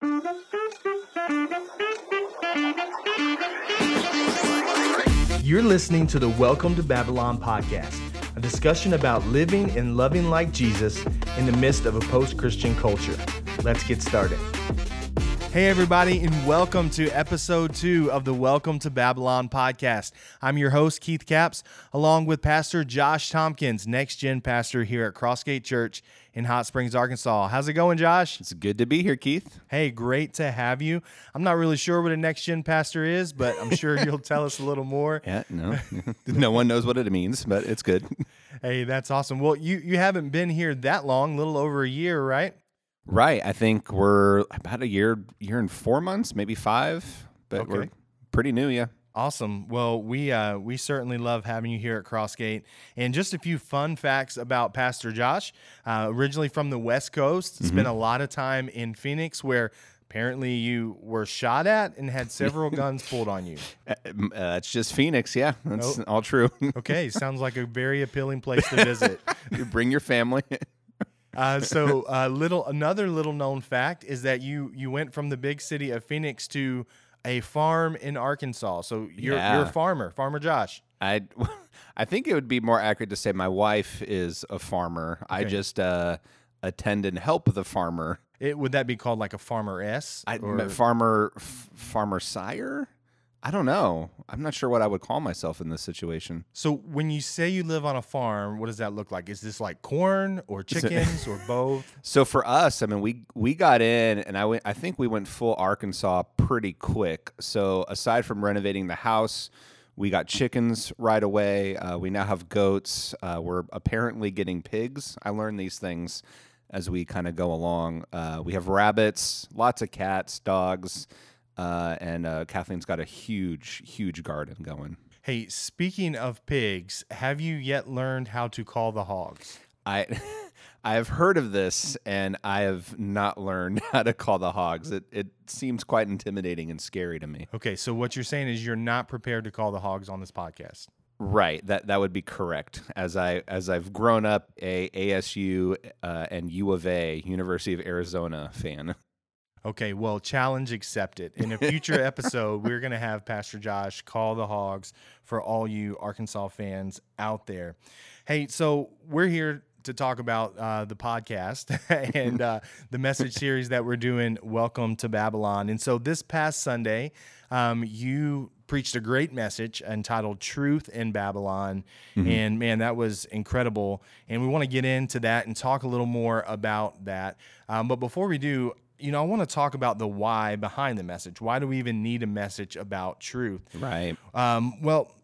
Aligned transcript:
You're 0.00 0.12
listening 5.62 6.06
to 6.08 6.20
the 6.20 6.32
Welcome 6.38 6.76
to 6.76 6.84
Babylon 6.84 7.38
podcast, 7.38 7.98
a 8.36 8.40
discussion 8.40 8.94
about 8.94 9.26
living 9.26 9.76
and 9.76 9.96
loving 9.96 10.30
like 10.30 10.52
Jesus 10.52 11.04
in 11.36 11.46
the 11.46 11.56
midst 11.56 11.84
of 11.84 11.96
a 11.96 12.00
post 12.00 12.36
Christian 12.36 12.76
culture. 12.76 13.16
Let's 13.64 13.82
get 13.82 14.00
started. 14.00 14.38
Hey, 15.50 15.66
everybody, 15.66 16.20
and 16.20 16.46
welcome 16.46 16.90
to 16.90 17.08
episode 17.08 17.74
two 17.74 18.12
of 18.12 18.24
the 18.24 18.34
Welcome 18.34 18.78
to 18.80 18.90
Babylon 18.90 19.48
podcast. 19.48 20.12
I'm 20.40 20.58
your 20.58 20.70
host, 20.70 21.00
Keith 21.00 21.26
Caps, 21.26 21.64
along 21.92 22.26
with 22.26 22.42
Pastor 22.42 22.84
Josh 22.84 23.30
Tompkins, 23.30 23.88
next 23.88 24.16
gen 24.16 24.42
pastor 24.42 24.84
here 24.84 25.06
at 25.06 25.14
Crossgate 25.14 25.64
Church 25.64 26.04
in 26.38 26.44
Hot 26.44 26.66
Springs, 26.66 26.94
Arkansas. 26.94 27.48
How's 27.48 27.66
it 27.66 27.72
going, 27.72 27.98
Josh? 27.98 28.40
It's 28.40 28.52
good 28.52 28.78
to 28.78 28.86
be 28.86 29.02
here, 29.02 29.16
Keith. 29.16 29.58
Hey, 29.68 29.90
great 29.90 30.34
to 30.34 30.52
have 30.52 30.80
you. 30.80 31.02
I'm 31.34 31.42
not 31.42 31.56
really 31.56 31.76
sure 31.76 32.00
what 32.00 32.12
a 32.12 32.16
next 32.16 32.44
gen 32.44 32.62
pastor 32.62 33.04
is, 33.04 33.32
but 33.32 33.56
I'm 33.60 33.74
sure 33.74 33.98
you'll 34.04 34.20
tell 34.20 34.44
us 34.44 34.60
a 34.60 34.62
little 34.62 34.84
more. 34.84 35.20
Yeah, 35.26 35.42
no, 35.50 35.76
no 36.28 36.52
one 36.52 36.68
knows 36.68 36.86
what 36.86 36.96
it 36.96 37.10
means, 37.10 37.44
but 37.44 37.64
it's 37.64 37.82
good. 37.82 38.06
Hey, 38.60 38.82
that's 38.82 39.12
awesome. 39.12 39.38
Well, 39.38 39.54
you 39.54 39.76
you 39.78 39.98
haven't 39.98 40.30
been 40.30 40.48
here 40.50 40.74
that 40.76 41.06
long, 41.06 41.36
little 41.36 41.56
over 41.56 41.84
a 41.84 41.88
year, 41.88 42.20
right? 42.20 42.56
Right. 43.06 43.40
I 43.44 43.52
think 43.52 43.92
we're 43.92 44.40
about 44.50 44.82
a 44.82 44.88
year, 44.88 45.22
year 45.38 45.60
and 45.60 45.70
four 45.70 46.00
months, 46.00 46.34
maybe 46.34 46.56
five, 46.56 47.04
but 47.50 47.60
Okay. 47.60 47.70
we're 47.72 47.88
pretty 48.32 48.50
new. 48.50 48.66
Yeah. 48.66 48.86
Awesome. 49.18 49.66
Well, 49.66 50.00
we 50.00 50.30
uh, 50.30 50.58
we 50.58 50.76
certainly 50.76 51.18
love 51.18 51.44
having 51.44 51.72
you 51.72 51.78
here 51.80 51.96
at 51.96 52.04
Crossgate. 52.04 52.62
And 52.96 53.12
just 53.12 53.34
a 53.34 53.38
few 53.40 53.58
fun 53.58 53.96
facts 53.96 54.36
about 54.36 54.72
Pastor 54.72 55.10
Josh. 55.10 55.52
Uh, 55.84 56.06
originally 56.08 56.46
from 56.46 56.70
the 56.70 56.78
West 56.78 57.12
Coast, 57.12 57.64
spent 57.64 57.88
a 57.88 57.92
lot 57.92 58.20
of 58.20 58.28
time 58.28 58.68
in 58.68 58.94
Phoenix, 58.94 59.42
where 59.42 59.72
apparently 60.08 60.52
you 60.52 60.98
were 61.00 61.26
shot 61.26 61.66
at 61.66 61.96
and 61.96 62.08
had 62.08 62.30
several 62.30 62.70
guns 62.82 63.02
pulled 63.10 63.26
on 63.26 63.44
you. 63.44 63.58
Uh, 63.88 63.94
uh, 63.96 64.54
it's 64.56 64.70
just 64.70 64.92
Phoenix. 64.92 65.34
Yeah. 65.34 65.54
That's 65.64 65.98
all 65.98 66.22
true. 66.22 66.48
Okay, 66.76 67.08
sounds 67.08 67.40
like 67.40 67.56
a 67.56 67.66
very 67.66 68.02
appealing 68.02 68.40
place 68.40 68.68
to 68.68 68.84
visit. 68.84 69.20
you 69.50 69.64
bring 69.64 69.90
your 69.90 69.98
family. 69.98 70.44
Uh, 71.36 71.58
so, 71.58 72.04
uh, 72.08 72.28
little 72.28 72.64
another 72.66 73.08
little 73.08 73.32
known 73.32 73.62
fact 73.62 74.04
is 74.04 74.22
that 74.22 74.42
you 74.42 74.70
you 74.76 74.92
went 74.92 75.12
from 75.12 75.28
the 75.28 75.36
big 75.36 75.60
city 75.60 75.90
of 75.90 76.04
Phoenix 76.04 76.46
to 76.48 76.86
a 77.24 77.40
farm 77.40 77.96
in 77.96 78.16
Arkansas. 78.16 78.82
So 78.82 79.08
you're 79.14 79.36
you're 79.36 79.62
a 79.64 79.72
farmer, 79.72 80.10
Farmer 80.10 80.38
Josh. 80.38 80.82
I, 81.00 81.22
I 81.96 82.04
think 82.04 82.26
it 82.26 82.34
would 82.34 82.48
be 82.48 82.60
more 82.60 82.80
accurate 82.80 83.10
to 83.10 83.16
say 83.16 83.32
my 83.32 83.48
wife 83.48 84.02
is 84.02 84.44
a 84.50 84.58
farmer. 84.58 85.24
I 85.30 85.44
just 85.44 85.78
uh, 85.78 86.18
attend 86.62 87.06
and 87.06 87.18
help 87.18 87.52
the 87.54 87.64
farmer. 87.64 88.20
It 88.40 88.56
would 88.58 88.72
that 88.72 88.86
be 88.86 88.96
called 88.96 89.18
like 89.18 89.32
a 89.34 89.38
farmer 89.38 89.82
S? 89.82 90.24
Or- 90.38 90.68
farmer, 90.68 91.32
f- 91.36 91.68
farmer 91.74 92.20
sire. 92.20 92.88
I 93.42 93.50
don't 93.50 93.66
know. 93.66 94.10
I'm 94.28 94.42
not 94.42 94.52
sure 94.52 94.68
what 94.68 94.82
I 94.82 94.86
would 94.86 95.00
call 95.00 95.20
myself 95.20 95.60
in 95.60 95.68
this 95.68 95.80
situation. 95.80 96.44
so 96.52 96.72
when 96.72 97.10
you 97.10 97.20
say 97.20 97.48
you 97.48 97.62
live 97.62 97.84
on 97.84 97.94
a 97.94 98.02
farm, 98.02 98.58
what 98.58 98.66
does 98.66 98.78
that 98.78 98.92
look 98.92 99.12
like? 99.12 99.28
Is 99.28 99.40
this 99.40 99.60
like 99.60 99.80
corn 99.82 100.42
or 100.48 100.62
chickens 100.64 101.26
or 101.26 101.40
both? 101.46 101.96
So 102.02 102.24
for 102.24 102.46
us, 102.46 102.82
I 102.82 102.86
mean, 102.86 103.00
we 103.00 103.22
we 103.34 103.54
got 103.54 103.80
in, 103.80 104.18
and 104.18 104.36
I 104.36 104.44
went. 104.44 104.62
I 104.64 104.72
think 104.72 104.98
we 104.98 105.06
went 105.06 105.28
full 105.28 105.54
Arkansas 105.54 106.24
pretty 106.36 106.72
quick. 106.72 107.32
So 107.40 107.84
aside 107.88 108.24
from 108.24 108.44
renovating 108.44 108.88
the 108.88 108.96
house, 108.96 109.50
we 109.94 110.10
got 110.10 110.26
chickens 110.26 110.92
right 110.98 111.22
away. 111.22 111.76
Uh, 111.76 111.96
we 111.98 112.10
now 112.10 112.24
have 112.24 112.48
goats. 112.48 113.14
Uh, 113.22 113.40
we're 113.42 113.64
apparently 113.72 114.30
getting 114.30 114.62
pigs. 114.62 115.16
I 115.22 115.30
learned 115.30 115.58
these 115.60 115.78
things 115.78 116.22
as 116.70 116.90
we 116.90 117.04
kind 117.04 117.26
of 117.26 117.34
go 117.34 117.52
along. 117.52 118.04
Uh, 118.12 118.42
we 118.44 118.52
have 118.52 118.68
rabbits, 118.68 119.48
lots 119.54 119.80
of 119.80 119.90
cats, 119.90 120.38
dogs, 120.38 121.06
uh, 121.58 121.96
and 122.00 122.26
uh, 122.26 122.44
Kathleen's 122.46 122.84
got 122.84 123.00
a 123.00 123.04
huge, 123.04 123.82
huge 123.84 124.22
garden 124.22 124.56
going. 124.62 124.96
Hey, 125.22 125.46
speaking 125.48 126.16
of 126.16 126.44
pigs, 126.46 127.04
have 127.10 127.40
you 127.40 127.56
yet 127.56 127.88
learned 127.88 128.28
how 128.28 128.48
to 128.48 128.64
call 128.64 128.92
the 128.92 129.04
hogs? 129.04 129.58
I 129.84 130.06
I 130.84 130.94
have 130.94 131.08
heard 131.08 131.36
of 131.36 131.52
this 131.52 131.96
and 132.06 132.36
I 132.44 132.60
have 132.60 132.98
not 132.98 133.36
learned 133.38 133.82
how 133.92 134.04
to 134.04 134.14
call 134.14 134.38
the 134.38 134.52
hogs. 134.52 134.90
It 134.90 135.04
it 135.10 135.26
seems 135.46 135.84
quite 135.84 136.08
intimidating 136.08 136.70
and 136.70 136.80
scary 136.80 137.18
to 137.18 137.26
me. 137.26 137.48
Okay, 137.52 137.76
so 137.76 137.92
what 137.92 138.16
you're 138.16 138.24
saying 138.24 138.48
is 138.48 138.64
you're 138.64 138.76
not 138.76 139.08
prepared 139.08 139.44
to 139.44 139.50
call 139.50 139.72
the 139.72 139.80
hogs 139.80 140.08
on 140.08 140.20
this 140.20 140.30
podcast. 140.30 140.86
Right, 141.18 141.66
that 141.66 141.88
that 141.88 141.98
would 141.98 142.12
be 142.12 142.22
correct. 142.22 142.82
As 142.94 143.16
I 143.16 143.42
as 143.48 143.68
I've 143.68 143.92
grown 143.92 144.24
up 144.24 144.52
a 144.62 144.88
ASU 144.90 145.76
uh, 146.02 146.26
and 146.30 146.48
U 146.50 146.72
of 146.72 146.86
A, 146.86 147.22
University 147.26 147.74
of 147.74 147.80
Arizona 147.80 148.50
fan. 148.52 148.94
Okay, 149.68 149.92
well, 149.92 150.18
challenge 150.18 150.72
accepted. 150.72 151.32
In 151.36 151.52
a 151.52 151.58
future 151.68 152.02
episode, 152.02 152.64
we're 152.64 152.80
going 152.80 152.92
to 152.92 152.98
have 152.98 153.26
Pastor 153.26 153.58
Josh 153.58 154.00
call 154.00 154.34
the 154.34 154.46
hogs 154.46 154.94
for 155.24 155.42
all 155.42 155.68
you 155.68 155.98
Arkansas 155.98 156.48
fans 156.48 157.02
out 157.18 157.46
there. 157.46 157.76
Hey, 158.26 158.46
so 158.46 158.88
we're 159.06 159.26
here 159.26 159.62
to 159.82 159.92
talk 159.92 160.20
about 160.20 160.56
uh, 160.56 160.86
the 160.86 160.96
podcast 160.96 161.78
and 162.14 162.40
uh, 162.40 162.60
the 162.90 162.96
message 162.96 163.34
series 163.38 163.68
that 163.68 163.84
we're 163.84 163.98
doing, 163.98 164.38
Welcome 164.42 164.96
to 164.96 165.08
Babylon. 165.10 165.68
And 165.68 165.78
so 165.78 165.98
this 165.98 166.22
past 166.22 166.62
Sunday, 166.62 167.12
um, 167.50 167.84
you 167.86 168.50
preached 168.68 168.96
a 168.96 169.00
great 169.00 169.34
message 169.34 169.82
entitled 169.82 170.40
Truth 170.40 170.88
in 170.88 171.12
Babylon. 171.12 171.84
And 172.16 172.58
man, 172.58 172.78
that 172.78 172.96
was 172.96 173.26
incredible. 173.26 174.02
And 174.30 174.40
we 174.40 174.48
want 174.48 174.62
to 174.62 174.68
get 174.68 174.86
into 174.86 175.20
that 175.20 175.46
and 175.46 175.54
talk 175.54 175.82
a 175.82 175.88
little 175.88 176.06
more 176.06 176.42
about 176.46 177.04
that. 177.04 177.36
Um, 177.68 177.86
but 177.86 177.96
before 177.96 178.28
we 178.28 178.38
do, 178.38 178.72
you 178.98 179.12
know, 179.12 179.22
I 179.22 179.26
want 179.26 179.48
to 179.48 179.54
talk 179.54 179.74
about 179.74 179.98
the 179.98 180.08
why 180.08 180.56
behind 180.56 180.98
the 180.98 181.02
message. 181.02 181.40
Why 181.40 181.58
do 181.58 181.66
we 181.66 181.78
even 181.78 182.02
need 182.02 182.22
a 182.22 182.26
message 182.26 182.76
about 182.76 183.20
truth? 183.20 183.62
Right. 183.74 184.16
Um, 184.34 184.82
well, 184.82 185.14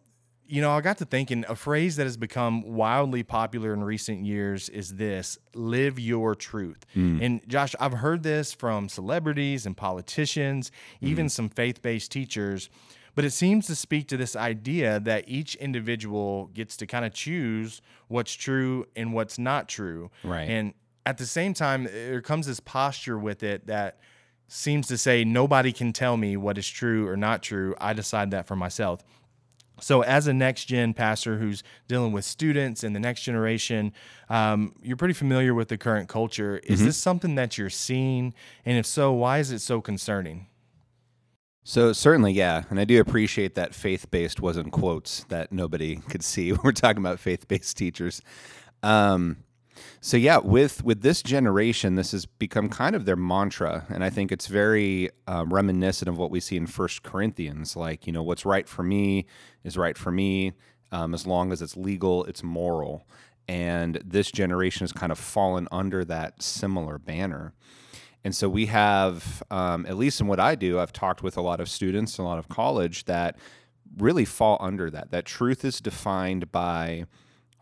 you 0.47 0.61
know, 0.61 0.71
I 0.71 0.81
got 0.81 0.99
to 0.99 1.05
thinking 1.05 1.43
a 1.49 1.55
phrase 1.55 1.95
that 1.95 2.03
has 2.03 2.17
become 2.17 2.61
wildly 2.61 3.23
popular 3.23 3.73
in 3.73 3.83
recent 3.83 4.25
years 4.25 4.69
is 4.69 4.95
this 4.95 5.39
live 5.55 5.99
your 5.99 6.35
truth. 6.35 6.85
And 6.93 7.41
Josh, 7.47 7.73
I've 7.79 7.93
heard 7.93 8.21
this 8.21 8.53
from 8.53 8.87
celebrities 8.87 9.65
and 9.65 9.75
politicians, 9.75 10.71
even 11.01 11.29
some 11.29 11.49
faith 11.49 11.81
based 11.81 12.11
teachers. 12.11 12.69
But 13.15 13.23
it 13.23 13.31
seems 13.31 13.65
to 13.67 13.75
speak 13.75 14.07
to 14.09 14.17
this 14.17 14.35
idea 14.35 14.99
that 14.99 15.23
each 15.27 15.55
individual 15.55 16.47
gets 16.53 16.75
to 16.77 16.85
kind 16.85 17.05
of 17.05 17.13
choose 17.13 17.81
what's 18.09 18.33
true 18.33 18.85
and 18.95 19.13
what's 19.13 19.39
not 19.39 19.67
true. 19.69 20.11
Right. 20.23 20.49
And 20.49 20.73
at 21.05 21.17
the 21.17 21.25
same 21.25 21.53
time, 21.53 21.85
there 21.85 22.21
comes 22.21 22.47
this 22.47 22.59
posture 22.59 23.17
with 23.17 23.43
it 23.43 23.67
that 23.67 23.99
seems 24.47 24.87
to 24.87 24.97
say 24.97 25.23
nobody 25.23 25.71
can 25.71 25.93
tell 25.93 26.17
me 26.17 26.37
what 26.37 26.57
is 26.57 26.67
true 26.67 27.07
or 27.07 27.17
not 27.17 27.43
true. 27.43 27.75
I 27.79 27.93
decide 27.93 28.31
that 28.31 28.47
for 28.47 28.55
myself. 28.55 29.03
So, 29.81 30.01
as 30.03 30.27
a 30.27 30.33
next 30.33 30.65
gen 30.65 30.93
pastor 30.93 31.37
who's 31.37 31.61
dealing 31.89 32.13
with 32.13 32.23
students 32.23 32.83
and 32.83 32.95
the 32.95 32.99
next 32.99 33.23
generation, 33.23 33.91
um, 34.29 34.73
you're 34.81 34.95
pretty 34.95 35.13
familiar 35.13 35.53
with 35.53 35.67
the 35.67 35.77
current 35.77 36.07
culture. 36.07 36.61
Is 36.63 36.83
this 36.83 36.95
something 36.95 37.35
that 37.35 37.57
you're 37.57 37.69
seeing? 37.69 38.33
And 38.63 38.77
if 38.77 38.85
so, 38.85 39.11
why 39.11 39.39
is 39.39 39.51
it 39.51 39.59
so 39.59 39.81
concerning? 39.81 40.47
So 41.67 41.91
certainly, 41.93 42.31
yeah, 42.31 42.63
and 42.69 42.79
I 42.79 42.85
do 42.85 43.01
appreciate 43.01 43.55
that 43.55 43.73
faith-based 43.75 44.39
was 44.39 44.55
in 44.55 44.69
quotes 44.69 45.25
that 45.25 45.51
nobody 45.51 45.97
could 45.97 46.23
see. 46.23 46.53
We're 46.63 46.71
talking 46.71 47.01
about 47.01 47.19
faith-based 47.19 47.75
teachers. 47.75 48.21
Um, 48.81 49.37
so 50.05 50.17
yeah, 50.17 50.37
with 50.37 50.83
with 50.83 51.01
this 51.01 51.23
generation, 51.23 51.95
this 51.95 52.11
has 52.11 52.27
become 52.27 52.69
kind 52.69 52.95
of 52.95 53.05
their 53.05 53.15
mantra, 53.15 53.87
and 53.89 54.03
I 54.03 54.11
think 54.11 54.31
it's 54.31 54.45
very 54.45 55.09
um, 55.25 55.51
reminiscent 55.51 56.07
of 56.07 56.15
what 56.15 56.29
we 56.29 56.39
see 56.39 56.57
in 56.57 56.67
First 56.67 57.01
Corinthians. 57.01 57.75
Like, 57.75 58.05
you 58.05 58.13
know, 58.13 58.21
what's 58.21 58.45
right 58.45 58.69
for 58.69 58.83
me 58.83 59.25
is 59.63 59.77
right 59.77 59.97
for 59.97 60.11
me, 60.11 60.53
um, 60.91 61.15
as 61.15 61.25
long 61.25 61.51
as 61.51 61.59
it's 61.59 61.75
legal, 61.75 62.23
it's 62.25 62.43
moral. 62.43 63.07
And 63.47 63.99
this 64.05 64.29
generation 64.31 64.83
has 64.83 64.91
kind 64.91 65.11
of 65.11 65.17
fallen 65.17 65.67
under 65.71 66.05
that 66.05 66.43
similar 66.43 66.99
banner. 66.99 67.53
And 68.23 68.35
so 68.35 68.47
we 68.47 68.67
have, 68.67 69.41
um, 69.49 69.87
at 69.87 69.97
least 69.97 70.21
in 70.21 70.27
what 70.27 70.39
I 70.39 70.53
do, 70.53 70.79
I've 70.79 70.93
talked 70.93 71.23
with 71.23 71.35
a 71.35 71.41
lot 71.41 71.59
of 71.59 71.67
students, 71.67 72.19
a 72.19 72.23
lot 72.23 72.37
of 72.37 72.47
college 72.47 73.05
that 73.05 73.39
really 73.97 74.25
fall 74.25 74.59
under 74.59 74.91
that. 74.91 75.09
That 75.09 75.25
truth 75.25 75.65
is 75.65 75.81
defined 75.81 76.51
by 76.51 77.05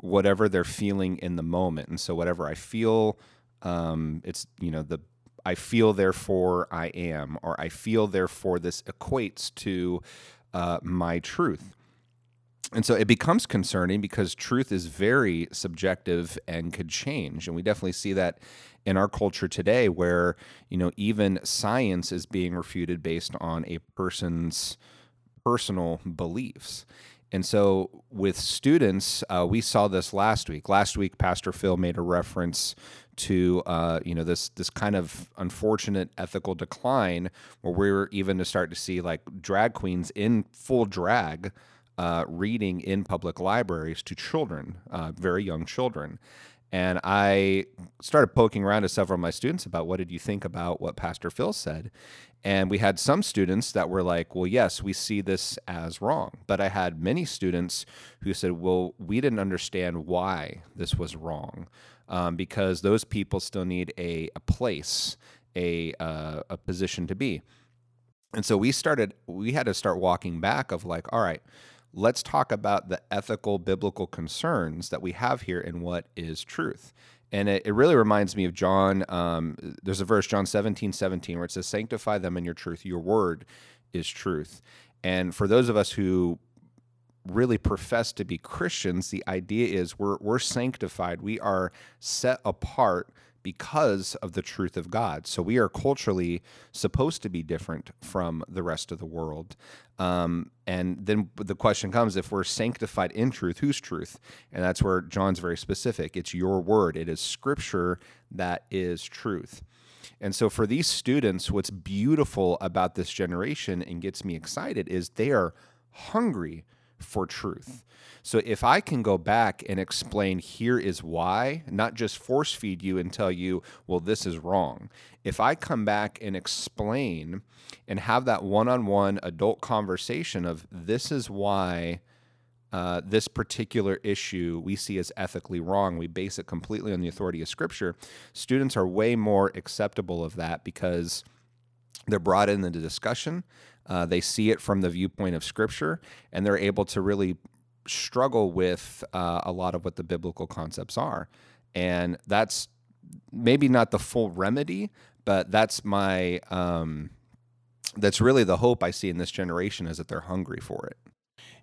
whatever 0.03 0.49
they're 0.49 0.65
feeling 0.65 1.17
in 1.19 1.37
the 1.37 1.43
moment. 1.43 1.87
And 1.87 1.97
so 1.97 2.13
whatever 2.13 2.45
I 2.45 2.55
feel, 2.55 3.17
um, 3.61 4.21
it's, 4.25 4.45
you 4.59 4.69
know, 4.69 4.83
the, 4.83 4.99
I 5.45 5.55
feel 5.55 5.93
therefore 5.93 6.67
I 6.71 6.87
am, 6.87 7.37
or 7.41 7.59
I 7.59 7.69
feel 7.69 8.07
therefore 8.07 8.59
this 8.59 8.81
equates 8.81 9.55
to 9.55 10.01
uh, 10.53 10.79
my 10.83 11.19
truth. 11.19 11.73
And 12.73 12.85
so 12.85 12.95
it 12.95 13.07
becomes 13.07 13.45
concerning 13.45 14.01
because 14.01 14.35
truth 14.35 14.73
is 14.73 14.87
very 14.87 15.47
subjective 15.53 16.37
and 16.49 16.73
could 16.73 16.89
change. 16.89 17.47
And 17.47 17.55
we 17.55 17.61
definitely 17.61 17.93
see 17.93 18.11
that 18.11 18.39
in 18.85 18.97
our 18.97 19.07
culture 19.07 19.47
today 19.47 19.87
where, 19.87 20.35
you 20.69 20.77
know, 20.77 20.91
even 20.97 21.39
science 21.43 22.11
is 22.11 22.25
being 22.25 22.53
refuted 22.53 23.01
based 23.01 23.35
on 23.39 23.63
a 23.67 23.77
person's 23.95 24.77
personal 25.45 26.01
beliefs. 26.03 26.85
And 27.33 27.43
so, 27.43 27.89
with 28.11 28.37
students, 28.37 29.23
uh, 29.27 29.47
we 29.49 29.59
saw 29.59 29.87
this 29.87 30.13
last 30.13 30.49
week. 30.49 30.69
Last 30.69 30.95
week, 30.95 31.17
Pastor 31.17 31.51
Phil 31.51 31.77
made 31.77 31.97
a 31.97 32.01
reference 32.01 32.75
to 33.15 33.63
uh, 33.65 33.99
you 34.05 34.13
know 34.13 34.23
this 34.23 34.49
this 34.49 34.69
kind 34.69 34.95
of 34.95 35.31
unfortunate 35.37 36.11
ethical 36.15 36.53
decline, 36.53 37.31
where 37.61 37.73
we're 37.73 38.07
even 38.11 38.37
to 38.37 38.45
start 38.45 38.69
to 38.69 38.75
see 38.75 39.01
like 39.01 39.21
drag 39.41 39.73
queens 39.73 40.11
in 40.13 40.45
full 40.51 40.85
drag 40.85 41.51
uh, 41.97 42.23
reading 42.27 42.81
in 42.81 43.03
public 43.03 43.39
libraries 43.39 44.03
to 44.03 44.13
children, 44.13 44.77
uh, 44.91 45.11
very 45.15 45.43
young 45.43 45.65
children. 45.65 46.19
And 46.71 46.99
I 47.03 47.65
started 48.01 48.33
poking 48.33 48.63
around 48.63 48.81
to 48.81 48.89
several 48.89 49.15
of 49.15 49.21
my 49.21 49.29
students 49.29 49.65
about 49.65 49.85
what 49.85 49.97
did 49.97 50.11
you 50.11 50.17
think 50.17 50.43
about 50.43 50.81
what 50.81 50.95
Pastor 50.95 51.29
Phil 51.29 51.53
said. 51.53 51.91
And 52.43 52.69
we 52.69 52.79
had 52.79 52.99
some 52.99 53.23
students 53.23 53.71
that 53.71 53.89
were 53.89 54.03
like, 54.03 54.35
well, 54.35 54.47
yes, 54.47 54.83
we 54.83 54.91
see 54.91 55.21
this 55.21 55.57
as 55.67 56.01
wrong. 56.01 56.31
But 56.45 56.59
I 56.59 56.67
had 56.67 57.01
many 57.01 57.23
students 57.23 57.85
who 58.21 58.33
said, 58.33 58.51
well, 58.51 58.95
we 58.97 59.21
didn't 59.21 59.39
understand 59.39 60.05
why 60.05 60.63
this 60.75 60.95
was 60.95 61.15
wrong 61.15 61.67
um, 62.09 62.35
because 62.35 62.81
those 62.81 63.05
people 63.05 63.39
still 63.39 63.63
need 63.63 63.93
a, 63.97 64.29
a 64.35 64.41
place, 64.41 65.15
a, 65.55 65.93
uh, 66.01 66.41
a 66.49 66.57
position 66.57 67.07
to 67.07 67.15
be. 67.15 67.41
And 68.33 68.45
so 68.45 68.57
we 68.57 68.71
started, 68.71 69.13
we 69.25 69.53
had 69.53 69.67
to 69.67 69.73
start 69.73 69.99
walking 69.99 70.41
back 70.41 70.71
of 70.71 70.83
like, 70.83 71.11
all 71.13 71.21
right, 71.21 71.41
let's 71.93 72.23
talk 72.23 72.51
about 72.51 72.89
the 72.89 73.01
ethical 73.11 73.59
biblical 73.59 74.07
concerns 74.07 74.89
that 74.89 75.01
we 75.01 75.13
have 75.13 75.43
here 75.43 75.61
and 75.61 75.81
what 75.81 76.07
is 76.17 76.43
truth. 76.43 76.93
And 77.33 77.49
it, 77.49 77.63
it 77.65 77.73
really 77.73 77.95
reminds 77.95 78.35
me 78.35 78.45
of 78.45 78.53
John. 78.53 79.03
Um, 79.09 79.57
there's 79.81 79.99
a 79.99 80.05
verse, 80.05 80.27
John 80.27 80.45
17, 80.45 80.93
17, 80.93 81.35
where 81.35 81.45
it 81.45 81.51
says, 81.51 81.65
Sanctify 81.65 82.19
them 82.19 82.37
in 82.37 82.45
your 82.45 82.53
truth. 82.53 82.85
Your 82.85 82.99
word 82.99 83.45
is 83.91 84.07
truth. 84.07 84.61
And 85.03 85.35
for 85.35 85.47
those 85.47 85.67
of 85.67 85.75
us 85.75 85.91
who 85.91 86.37
really 87.27 87.57
profess 87.57 88.13
to 88.13 88.23
be 88.23 88.37
Christians, 88.37 89.09
the 89.09 89.23
idea 89.27 89.79
is 89.79 89.97
we're, 89.97 90.17
we're 90.21 90.39
sanctified. 90.39 91.21
We 91.21 91.39
are 91.39 91.71
set 91.99 92.39
apart 92.45 93.09
because 93.43 94.15
of 94.15 94.31
the 94.31 94.41
truth 94.41 94.77
of 94.77 94.89
God. 94.89 95.27
So 95.27 95.41
we 95.41 95.57
are 95.57 95.69
culturally 95.69 96.41
supposed 96.71 97.21
to 97.23 97.29
be 97.29 97.43
different 97.43 97.91
from 98.01 98.43
the 98.47 98.63
rest 98.63 98.91
of 98.91 98.99
the 98.99 99.05
world. 99.05 99.55
Um, 99.99 100.51
and 100.65 101.05
then 101.05 101.29
the 101.35 101.55
question 101.55 101.91
comes 101.91 102.15
if 102.15 102.31
we're 102.31 102.43
sanctified 102.43 103.11
in 103.11 103.29
truth, 103.29 103.59
whose 103.59 103.79
truth? 103.79 104.19
And 104.51 104.63
that's 104.63 104.81
where 104.81 105.01
John's 105.01 105.39
very 105.39 105.57
specific. 105.57 106.17
It's 106.17 106.33
your 106.33 106.61
word, 106.61 106.97
it 106.97 107.07
is 107.09 107.19
scripture 107.19 107.99
that 108.31 108.63
is 108.71 109.03
truth. 109.03 109.61
And 110.19 110.33
so 110.33 110.49
for 110.49 110.65
these 110.65 110.87
students, 110.87 111.51
what's 111.51 111.69
beautiful 111.69 112.57
about 112.61 112.95
this 112.95 113.09
generation 113.09 113.81
and 113.81 114.01
gets 114.01 114.23
me 114.25 114.35
excited 114.35 114.87
is 114.87 115.09
they 115.09 115.31
are 115.31 115.53
hungry 115.91 116.65
for 117.03 117.25
truth. 117.25 117.83
So 118.21 118.41
if 118.45 118.63
I 118.63 118.79
can 118.79 119.01
go 119.01 119.17
back 119.17 119.63
and 119.67 119.79
explain 119.79 120.39
here 120.39 120.79
is 120.79 121.03
why, 121.03 121.63
not 121.69 121.93
just 121.93 122.17
force 122.17 122.53
feed 122.53 122.81
you 122.81 122.97
and 122.97 123.11
tell 123.11 123.31
you, 123.31 123.61
well, 123.85 123.99
this 123.99 124.25
is 124.25 124.37
wrong. 124.37 124.89
If 125.23 125.39
I 125.39 125.55
come 125.55 125.83
back 125.83 126.19
and 126.21 126.35
explain 126.35 127.41
and 127.87 127.99
have 127.99 128.25
that 128.25 128.43
one 128.43 128.69
on 128.69 128.85
one 128.85 129.19
adult 129.23 129.61
conversation 129.61 130.45
of 130.45 130.65
this 130.71 131.11
is 131.11 131.29
why. 131.29 132.01
Uh, 132.71 133.01
this 133.05 133.27
particular 133.27 133.99
issue 134.01 134.59
we 134.65 134.75
see 134.75 134.97
as 134.97 135.11
ethically 135.15 135.59
wrong. 135.59 135.99
We 135.99 136.07
base 136.07 136.39
it 136.39 136.47
completely 136.47 136.91
on 136.91 137.01
the 137.01 137.07
authority 137.07 137.39
of 137.39 137.47
Scripture. 137.47 137.95
Students 138.33 138.75
are 138.75 138.87
way 138.87 139.15
more 139.15 139.51
acceptable 139.53 140.25
of 140.25 140.35
that 140.37 140.63
because 140.63 141.23
they're 142.07 142.17
brought 142.17 142.49
in 142.49 142.61
the 142.61 142.71
discussion. 142.71 143.43
Uh, 143.87 144.05
they 144.05 144.21
see 144.21 144.49
it 144.49 144.61
from 144.61 144.81
the 144.81 144.89
viewpoint 144.89 145.35
of 145.35 145.43
Scripture, 145.43 145.99
and 146.31 146.45
they're 146.45 146.57
able 146.57 146.85
to 146.85 147.01
really 147.01 147.37
struggle 147.87 148.51
with 148.51 149.03
uh, 149.13 149.41
a 149.43 149.51
lot 149.51 149.75
of 149.75 149.83
what 149.83 149.95
the 149.95 150.03
biblical 150.03 150.47
concepts 150.47 150.97
are. 150.97 151.27
And 151.75 152.17
that's 152.27 152.69
maybe 153.31 153.67
not 153.67 153.91
the 153.91 153.99
full 153.99 154.29
remedy, 154.29 154.89
but 155.25 155.51
that's 155.51 155.83
my 155.83 156.39
um, 156.49 157.09
that's 157.97 158.21
really 158.21 158.43
the 158.43 158.57
hope 158.57 158.83
I 158.83 158.91
see 158.91 159.09
in 159.09 159.17
this 159.17 159.31
generation 159.31 159.87
is 159.87 159.97
that 159.97 160.07
they're 160.07 160.21
hungry 160.21 160.59
for 160.61 160.87
it. 160.87 160.97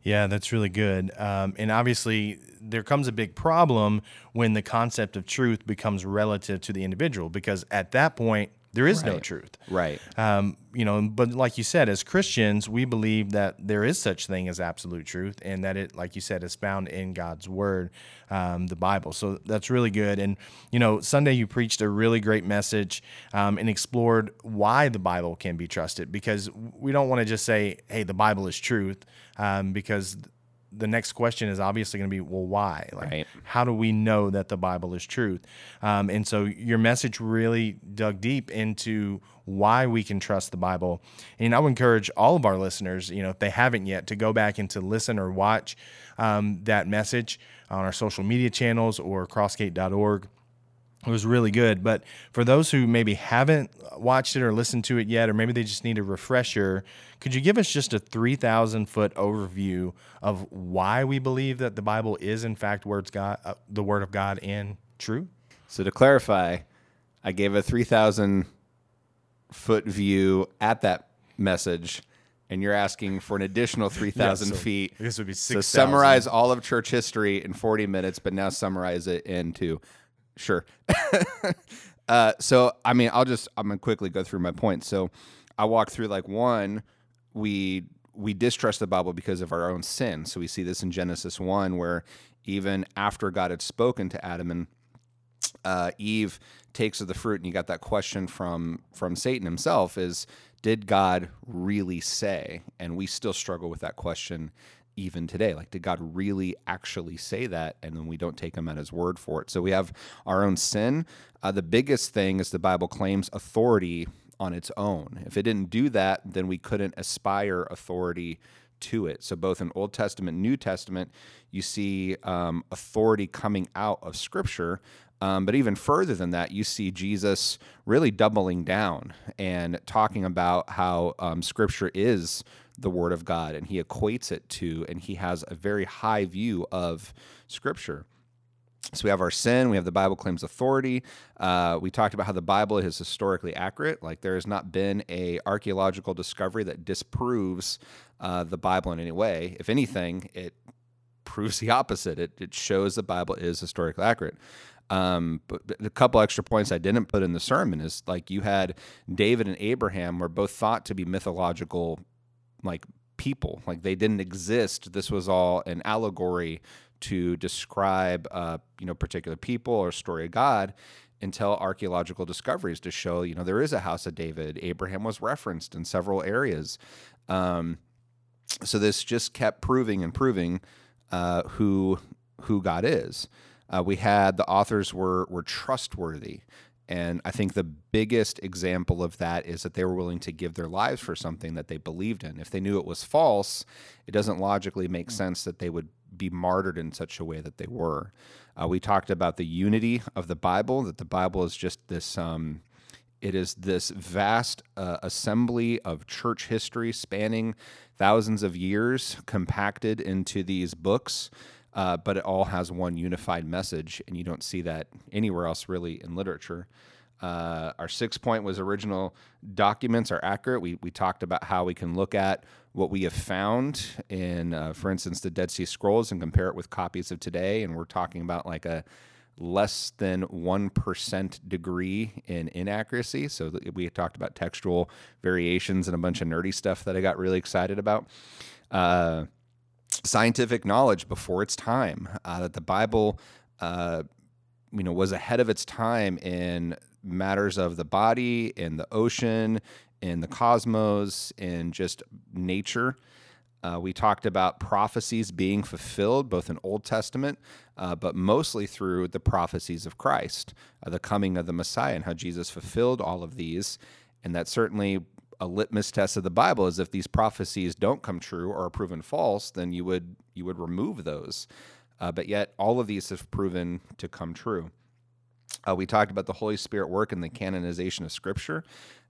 Yeah, 0.03 0.27
that's 0.29 0.53
really 0.53 0.69
good. 0.69 1.11
Um, 1.19 1.55
and 1.59 1.71
obviously, 1.71 2.39
there 2.61 2.83
comes 2.83 3.07
a 3.07 3.13
big 3.13 3.35
problem 3.35 4.03
when 4.33 4.55
the 4.55 4.63
concept 4.63 5.17
of 5.17 5.27
truth 5.27 5.67
becomes 5.67 6.07
relative 6.07 6.61
to 6.63 6.73
the 6.73 6.85
individual, 6.85 7.29
because 7.29 7.65
at 7.71 7.93
that 7.93 8.17
point, 8.17 8.51
there 8.73 8.87
is 8.87 9.03
right. 9.03 9.13
no 9.13 9.19
truth. 9.19 9.57
Right. 9.69 10.01
Um, 10.17 10.57
you 10.73 10.85
know, 10.85 11.03
but 11.03 11.31
like 11.31 11.59
you 11.59 11.65
said, 11.65 11.89
as 11.89 12.05
Christians, 12.05 12.69
we 12.69 12.85
believe 12.85 13.33
that 13.33 13.57
there 13.59 13.85
is 13.85 13.99
such 13.99 14.27
thing 14.27 14.49
as 14.49 14.61
absolute 14.61 15.07
truth, 15.07 15.37
and 15.43 15.65
that 15.65 15.77
it, 15.77 15.97
like 15.97 16.15
you 16.15 16.21
said, 16.21 16.45
is 16.45 16.55
found 16.55 16.87
in 16.89 17.13
God's 17.13 17.49
Word, 17.49 17.91
um, 18.31 18.69
the 18.69 18.77
Bible. 18.77 19.13
So 19.13 19.41
that's 19.45 19.71
really 19.71 19.91
good. 19.91 20.21
And 20.21 20.37
you 20.71 20.79
know, 20.79 21.01
Sunday 21.01 21.33
you 21.33 21.49
preached 21.49 21.81
a 21.81 21.89
really 21.89 22.21
great 22.21 22.45
message 22.45 23.03
um, 23.33 23.59
and 23.59 23.69
explored 23.69 24.31
why 24.43 24.89
the 24.89 25.01
Bible 25.01 25.35
can 25.35 25.57
be 25.57 25.67
trusted, 25.67 26.13
because 26.13 26.49
we 26.55 26.93
don't 26.93 27.09
want 27.09 27.19
to 27.19 27.25
just 27.25 27.45
say, 27.45 27.79
"Hey, 27.89 28.05
the 28.05 28.15
Bible 28.15 28.47
is 28.47 28.59
truth," 28.59 29.05
um, 29.37 29.73
because 29.73 30.17
the 30.73 30.87
next 30.87 31.13
question 31.13 31.49
is 31.49 31.59
obviously 31.59 31.99
going 31.99 32.09
to 32.09 32.15
be, 32.15 32.21
well, 32.21 32.45
why? 32.45 32.89
Like, 32.93 33.11
right. 33.11 33.27
how 33.43 33.65
do 33.65 33.73
we 33.73 33.93
know 33.93 34.31
that 34.31 34.49
the 34.49 34.57
Bible 34.57 34.95
is 34.95 35.05
truth? 35.05 35.45
Um, 35.83 36.11
and 36.11 36.27
so 36.27 36.45
your 36.45 36.79
message 36.79 37.21
really 37.21 37.73
dug 37.95 38.21
deep 38.21 38.51
into 38.51 39.21
why 39.45 39.87
we 39.87 40.05
can 40.05 40.21
trust 40.21 40.51
the 40.53 40.57
Bible. 40.57 41.03
And 41.39 41.55
I 41.55 41.59
would 41.59 41.69
encourage 41.69 42.11
all 42.17 42.37
of 42.37 42.45
our 42.45 42.57
listeners, 42.57 43.11
you 43.11 43.23
know, 43.23 43.31
if 43.31 43.39
they 43.39 43.51
haven't 43.51 43.87
yet, 43.87 44.07
to 44.09 44.17
go 44.17 44.33
back 44.33 44.59
and 44.59 44.71
to 44.71 44.81
listen 44.81 45.19
or 45.19 45.31
watch 45.31 45.77
um, 46.19 46.61
that 46.65 46.87
message 46.87 47.41
on 47.69 47.85
our 47.85 47.93
social 47.93 48.25
media 48.25 48.51
channels 48.51 48.99
or 48.99 49.27
crossgate.org. 49.27 50.29
It 51.07 51.11
was 51.11 51.25
really 51.25 51.51
good. 51.51 51.83
But 51.83 52.05
for 52.33 52.45
those 52.45 52.71
who 52.71 52.87
maybe 52.87 53.15
haven't 53.15 53.71
watched 53.97 54.37
it 54.37 54.43
or 54.43 54.53
listened 54.53 54.85
to 54.85 54.99
it 54.99 55.09
yet, 55.09 55.31
or 55.31 55.35
maybe 55.35 55.53
they 55.53 55.63
just 55.63 55.83
need 55.83 55.97
a 55.97 56.03
refresher, 56.03 56.85
could 57.21 57.35
you 57.35 57.41
give 57.41 57.57
us 57.57 57.71
just 57.71 57.95
a 57.95 57.99
3,000 57.99 58.87
foot 58.87 59.15
overview 59.15 59.93
of 60.21 60.47
why 60.51 61.05
we 61.05 61.19
believe 61.19 61.59
that 61.59 61.75
the 61.75 61.83
Bible 61.83 62.19
is, 62.21 62.45
in 62.45 62.55
fact, 62.55 62.85
words 62.85 63.11
God, 63.11 63.39
uh, 63.45 63.55
the 63.69 63.83
Word 63.83 64.03
of 64.03 64.11
God 64.11 64.41
and 64.43 64.77
true? 64.99 65.29
So 65.69 65.83
to 65.85 65.91
clarify, 65.91 66.59
I 67.25 67.33
gave 67.33 67.55
a 67.55 67.63
3,000 67.63 68.45
foot 69.53 69.85
view 69.87 70.49
at 70.61 70.83
that 70.83 71.09
message. 71.39 72.03
And 72.51 72.63
you're 72.63 72.75
asking 72.75 73.21
for 73.21 73.37
an 73.37 73.43
additional 73.43 73.89
3,000 73.91 74.49
Yeah, 74.49 74.55
so 74.55 74.61
feet. 74.61 74.95
This 74.99 75.19
would 75.19 75.29
be 75.29 75.33
6, 75.35 75.41
So 75.41 75.55
6,000. 75.61 75.63
summarize 75.63 76.27
all 76.27 76.51
of 76.51 76.63
church 76.63 76.91
history 76.91 77.43
in 77.45 77.53
40 77.53 77.87
minutes, 77.87 78.19
but 78.19 78.33
now 78.33 78.49
summarize 78.49 79.07
it 79.07 79.25
into 79.25 79.81
sure. 80.37 80.65
uh, 82.09 82.33
so 82.41 82.73
I 82.85 82.95
mean, 82.95 83.11
I'll 83.13 83.25
just 83.25 83.49
I'm 83.57 83.69
gonna 83.69 83.79
quickly 83.79 84.11
go 84.11 84.23
through 84.23 84.41
my 84.41 84.53
points. 84.53 84.87
So 84.89 85.11
I 85.59 85.65
walk 85.65 85.91
through 85.91 86.09
like 86.09 86.29
one, 86.29 86.83
we 87.35 87.85
we 88.15 88.35
distrust 88.35 88.81
the 88.81 88.87
Bible 88.87 89.13
because 89.13 89.41
of 89.41 89.53
our 89.53 89.71
own 89.71 89.83
sin. 89.83 90.25
So 90.25 90.41
we 90.41 90.47
see 90.47 90.63
this 90.63 90.83
in 90.83 90.91
Genesis 90.91 91.41
one, 91.41 91.77
where 91.77 92.05
even 92.45 92.85
after 92.97 93.31
God 93.31 93.51
had 93.51 93.63
spoken 93.63 94.09
to 94.11 94.25
Adam 94.25 94.51
and 94.51 94.67
uh, 95.65 95.91
Eve 95.99 96.39
takes 96.73 97.01
of 97.01 97.09
the 97.09 97.15
fruit, 97.15 97.41
and 97.41 97.47
you 97.47 97.53
got 97.53 97.67
that 97.69 97.81
question 97.81 98.27
from 98.27 98.81
from 98.93 99.17
Satan 99.17 99.47
himself: 99.47 99.99
is 99.99 100.27
did 100.63 100.87
God 100.87 101.29
really 101.47 102.01
say? 102.01 102.63
And 102.79 102.97
we 102.97 103.07
still 103.07 103.33
struggle 103.33 103.71
with 103.71 103.81
that 103.81 103.97
question 103.97 104.51
even 105.01 105.27
today. 105.27 105.55
Like, 105.55 105.71
did 105.71 105.83
God 105.83 105.99
really 106.01 106.55
actually 106.67 107.17
say 107.17 107.47
that? 107.47 107.77
And 107.83 107.97
then 107.97 108.07
we 108.07 108.17
don't 108.17 108.37
take 108.37 108.57
him 108.57 108.69
at 108.69 108.77
his 108.77 108.93
word 108.93 109.19
for 109.19 109.41
it. 109.41 109.51
So 109.51 109.63
we 109.63 109.71
have 109.71 109.93
our 110.27 110.45
own 110.45 110.57
sin. 110.57 111.07
Uh, 111.43 111.53
the 111.53 111.63
biggest 111.63 112.13
thing 112.13 112.39
is 112.39 112.51
the 112.51 112.59
Bible 112.59 112.89
claims 112.89 113.31
authority 113.33 114.07
on 114.39 114.53
its 114.53 114.71
own. 114.77 115.23
If 115.27 115.37
it 115.37 115.43
didn't 115.43 115.71
do 115.71 115.89
that, 115.91 116.21
then 116.25 116.47
we 116.49 116.59
couldn't 116.59 116.95
aspire 116.97 117.67
authority 117.71 118.39
to 118.81 119.07
it. 119.07 119.23
So 119.23 119.37
both 119.37 119.61
in 119.61 119.71
Old 119.75 119.93
Testament, 119.93 120.39
New 120.39 120.57
Testament, 120.57 121.11
you 121.51 121.63
see 121.63 122.17
um, 122.23 122.65
authority 122.71 123.27
coming 123.27 123.69
out 123.75 123.99
of 124.03 124.17
Scripture. 124.17 124.81
Um, 125.21 125.45
but 125.45 125.55
even 125.55 125.75
further 125.75 126.15
than 126.15 126.31
that, 126.31 126.51
you 126.51 126.65
see 126.65 126.91
Jesus 126.91 127.59
really 127.85 128.11
doubling 128.11 128.65
down 128.65 129.13
and 129.39 129.79
talking 129.85 130.25
about 130.25 130.71
how 130.71 131.15
um, 131.19 131.43
Scripture 131.43 131.91
is 131.95 132.43
the 132.81 132.91
Word 132.91 133.13
of 133.13 133.25
God, 133.25 133.55
and 133.55 133.67
he 133.67 133.83
equates 133.83 134.33
it 134.33 134.49
to, 134.49 134.87
and 134.89 135.01
he 135.01 135.15
has 135.17 135.45
a 135.49 135.55
very 135.55 135.85
high 135.85 136.25
view 136.25 136.67
of 136.73 137.13
Scripture. 137.47 138.07
So 138.93 139.05
we 139.05 139.11
have 139.11 139.21
our 139.21 139.31
sin. 139.31 139.71
We 139.71 139.77
have 139.77 139.85
the 139.85 139.93
Bible 139.93 140.17
claims 140.17 140.43
authority. 140.43 141.03
Uh, 141.39 141.79
we 141.81 141.91
talked 141.91 142.15
about 142.15 142.27
how 142.27 142.33
the 142.33 142.43
Bible 142.43 142.79
is 142.79 142.99
historically 142.99 143.55
accurate. 143.55 144.03
Like 144.03 144.23
there 144.23 144.35
has 144.35 144.47
not 144.47 144.73
been 144.73 145.05
a 145.09 145.39
archaeological 145.47 146.15
discovery 146.15 146.65
that 146.65 146.85
disproves 146.85 147.79
uh, 148.19 148.45
the 148.45 148.59
Bible 148.59 148.91
in 148.93 148.99
any 148.99 149.13
way. 149.13 149.57
If 149.61 149.69
anything, 149.69 150.31
it 150.35 150.55
proves 151.25 151.61
the 151.61 151.71
opposite. 151.71 152.19
It, 152.19 152.33
it 152.41 152.55
shows 152.55 152.97
the 152.97 153.03
Bible 153.03 153.37
is 153.37 153.61
historically 153.61 154.03
accurate. 154.03 154.37
Um, 154.89 155.41
but 155.47 155.65
but 155.69 155.87
a 155.87 155.91
couple 155.91 156.21
extra 156.21 156.43
points 156.43 156.73
I 156.73 156.79
didn't 156.79 157.07
put 157.07 157.23
in 157.23 157.33
the 157.33 157.39
sermon 157.39 157.81
is 157.81 158.03
like 158.09 158.29
you 158.29 158.41
had 158.41 158.75
David 159.13 159.47
and 159.47 159.57
Abraham 159.61 160.19
were 160.19 160.29
both 160.29 160.51
thought 160.51 160.85
to 160.87 160.95
be 160.95 161.05
mythological, 161.05 162.01
like 162.63 162.85
people. 163.17 163.63
Like 163.67 163.83
they 163.83 163.95
didn't 163.95 164.21
exist. 164.21 164.93
This 164.93 165.11
was 165.11 165.29
all 165.29 165.63
an 165.67 165.83
allegory 165.85 166.61
to 167.01 167.37
describe, 167.37 168.29
uh, 168.31 168.59
you 168.79 168.87
know, 168.87 168.95
particular 168.95 169.37
people 169.37 169.75
or 169.75 169.93
story 169.93 170.27
of 170.27 170.31
God 170.31 170.75
until 171.23 171.57
archaeological 171.57 172.25
discoveries 172.25 172.81
to 172.81 172.91
show, 172.91 173.23
you 173.23 173.35
know, 173.35 173.45
there 173.45 173.61
is 173.61 173.73
a 173.73 173.81
house 173.81 174.07
of 174.07 174.15
David. 174.15 174.59
Abraham 174.63 175.05
was 175.05 175.21
referenced 175.21 175.75
in 175.75 175.85
several 175.85 176.23
areas. 176.23 176.79
Um, 177.29 177.79
so 178.65 178.79
this 178.79 179.05
just 179.05 179.33
kept 179.33 179.61
proving 179.61 180.03
and 180.03 180.13
proving 180.13 180.61
uh, 181.13 181.43
who 181.43 181.99
who 182.43 182.63
God 182.63 182.85
is. 182.85 183.29
Uh, 183.69 183.83
we 183.85 183.97
had 183.97 184.37
the 184.37 184.47
authors 184.47 184.93
were 184.95 185.27
were 185.31 185.43
trustworthy. 185.43 186.41
And 186.91 187.21
I 187.25 187.31
think 187.31 187.55
the 187.55 187.63
biggest 187.63 188.41
example 188.43 189.01
of 189.01 189.17
that 189.19 189.47
is 189.47 189.63
that 189.63 189.75
they 189.75 189.85
were 189.85 189.95
willing 189.95 190.19
to 190.21 190.33
give 190.33 190.55
their 190.55 190.69
lives 190.69 191.01
for 191.01 191.15
something 191.15 191.55
that 191.55 191.69
they 191.69 191.77
believed 191.77 192.25
in. 192.25 192.41
If 192.41 192.51
they 192.51 192.59
knew 192.59 192.79
it 192.79 192.85
was 192.85 193.05
false, 193.05 193.65
it 194.09 194.11
doesn't 194.11 194.41
logically 194.41 194.89
make 194.89 195.07
hmm. 195.07 195.15
sense 195.15 195.45
that 195.45 195.61
they 195.61 195.71
would 195.71 195.89
be 196.15 196.29
martyred 196.29 196.77
in 196.77 196.91
such 196.91 197.21
a 197.21 197.25
way 197.25 197.41
that 197.41 197.59
they 197.59 197.69
were. 197.69 198.13
Uh, 198.61 198.67
we 198.67 198.81
talked 198.81 199.09
about 199.09 199.37
the 199.37 199.47
unity 199.47 200.03
of 200.17 200.27
the 200.27 200.35
Bible, 200.35 200.83
that 200.83 200.99
the 200.99 201.05
Bible 201.05 201.45
is 201.45 201.57
just 201.57 201.79
this. 201.87 202.19
Um, 202.19 202.63
it 203.21 203.35
is 203.35 203.55
this 203.55 203.91
vast 203.91 204.63
uh, 204.79 204.97
assembly 205.03 205.79
of 205.83 206.07
church 206.07 206.49
history 206.49 206.91
spanning 206.91 207.55
thousands 207.99 208.43
of 208.43 208.57
years 208.57 209.19
compacted 209.27 210.01
into 210.01 210.43
these 210.43 210.73
books 210.73 211.31
uh, 211.75 211.97
but 211.97 212.17
it 212.17 212.25
all 212.25 212.45
has 212.45 212.73
one 212.73 212.97
unified 212.97 213.45
message, 213.45 214.03
and 214.07 214.17
you 214.17 214.25
don't 214.25 214.43
see 214.43 214.63
that 214.63 214.89
anywhere 215.13 215.47
else 215.47 215.69
really 215.69 216.03
in 216.03 216.15
literature. 216.15 216.67
Uh, 217.23 217.73
our 217.79 217.89
sixth 217.89 218.23
point 218.23 218.45
was 218.45 218.59
original 218.59 219.15
documents 219.55 220.11
are 220.11 220.21
accurate. 220.23 220.63
We, 220.63 220.79
we 220.83 220.91
talked 220.91 221.23
about 221.23 221.45
how 221.45 221.65
we 221.65 221.75
can 221.75 221.95
look 221.95 222.15
at 222.15 222.45
what 222.73 222.91
we 222.91 223.03
have 223.03 223.13
found 223.13 223.85
in, 224.09 224.55
uh, 224.55 224.73
for 224.73 224.91
instance, 224.91 225.21
the 225.21 225.31
Dead 225.31 225.51
Sea 225.51 225.67
Scrolls 225.67 226.13
and 226.13 226.21
compare 226.21 226.49
it 226.49 226.55
with 226.55 226.71
copies 226.71 227.11
of 227.11 227.21
today. 227.21 227.63
And 227.63 227.77
we're 227.77 227.85
talking 227.85 228.23
about 228.23 228.47
like 228.47 228.65
a 228.65 228.85
less 229.37 229.93
than 229.97 230.27
1% 230.29 231.41
degree 231.49 232.13
in 232.27 232.49
inaccuracy. 232.49 233.29
So 233.29 233.53
we 233.75 233.89
talked 233.91 234.17
about 234.17 234.35
textual 234.35 234.91
variations 235.23 235.89
and 235.89 235.95
a 235.95 235.99
bunch 235.99 236.21
of 236.21 236.29
nerdy 236.29 236.55
stuff 236.55 236.85
that 236.85 236.97
I 236.97 237.01
got 237.01 237.19
really 237.19 237.39
excited 237.39 237.79
about. 237.79 238.07
Uh, 238.71 239.25
scientific 240.05 240.65
knowledge 240.65 241.09
before 241.09 241.43
its 241.43 241.57
time. 241.57 242.09
Uh, 242.25 242.41
that 242.41 242.53
the 242.53 242.61
Bible, 242.61 243.19
uh, 243.61 244.03
you 244.73 244.83
know, 244.83 244.93
was 244.93 245.13
ahead 245.13 245.41
of 245.41 245.49
its 245.49 245.65
time 245.65 246.19
in 246.19 246.77
matters 247.03 247.59
of 247.59 247.77
the 247.77 247.85
body, 247.85 248.53
in 248.57 248.77
the 248.77 248.87
ocean, 248.93 249.61
in 250.01 250.21
the 250.21 250.29
cosmos, 250.29 251.33
in 251.39 251.73
just 251.73 252.03
nature. 252.33 252.97
Uh, 253.63 253.79
we 253.79 253.93
talked 253.93 254.25
about 254.25 254.59
prophecies 254.59 255.31
being 255.31 255.63
fulfilled, 255.63 256.31
both 256.31 256.49
in 256.49 256.59
Old 256.63 256.85
Testament, 256.85 257.39
uh, 257.77 257.95
but 257.95 258.15
mostly 258.15 258.67
through 258.67 259.09
the 259.09 259.21
prophecies 259.21 259.85
of 259.85 259.99
Christ, 259.99 260.55
uh, 260.85 260.91
the 260.91 260.99
coming 260.99 261.37
of 261.37 261.47
the 261.47 261.53
Messiah, 261.53 261.95
and 261.95 262.05
how 262.05 262.15
Jesus 262.15 262.49
fulfilled 262.49 263.01
all 263.03 263.23
of 263.23 263.37
these. 263.37 263.79
And 264.25 264.35
that 264.35 264.49
certainly 264.49 265.01
a 265.41 265.47
litmus 265.47 265.91
test 265.91 266.17
of 266.17 266.23
the 266.23 266.31
Bible 266.31 266.67
is 266.67 266.79
if 266.79 266.91
these 266.91 267.07
prophecies 267.07 267.75
don't 267.75 268.03
come 268.03 268.21
true 268.21 268.51
or 268.51 268.65
are 268.67 268.71
proven 268.71 269.03
false, 269.03 269.51
then 269.51 269.73
you 269.73 269.85
would 269.85 270.17
you 270.35 270.45
would 270.45 270.59
remove 270.59 271.05
those. 271.05 271.49
Uh, 271.99 272.13
but 272.13 272.29
yet, 272.29 272.53
all 272.59 272.79
of 272.79 272.87
these 272.87 273.09
have 273.09 273.31
proven 273.31 273.81
to 273.99 274.09
come 274.09 274.35
true. 274.35 274.71
Uh, 275.67 275.75
we 275.75 275.87
talked 275.87 276.11
about 276.11 276.27
the 276.27 276.35
Holy 276.35 276.57
Spirit 276.57 276.89
work 276.89 277.13
in 277.13 277.21
the 277.21 277.29
canonization 277.29 278.05
of 278.05 278.13
Scripture, 278.13 278.65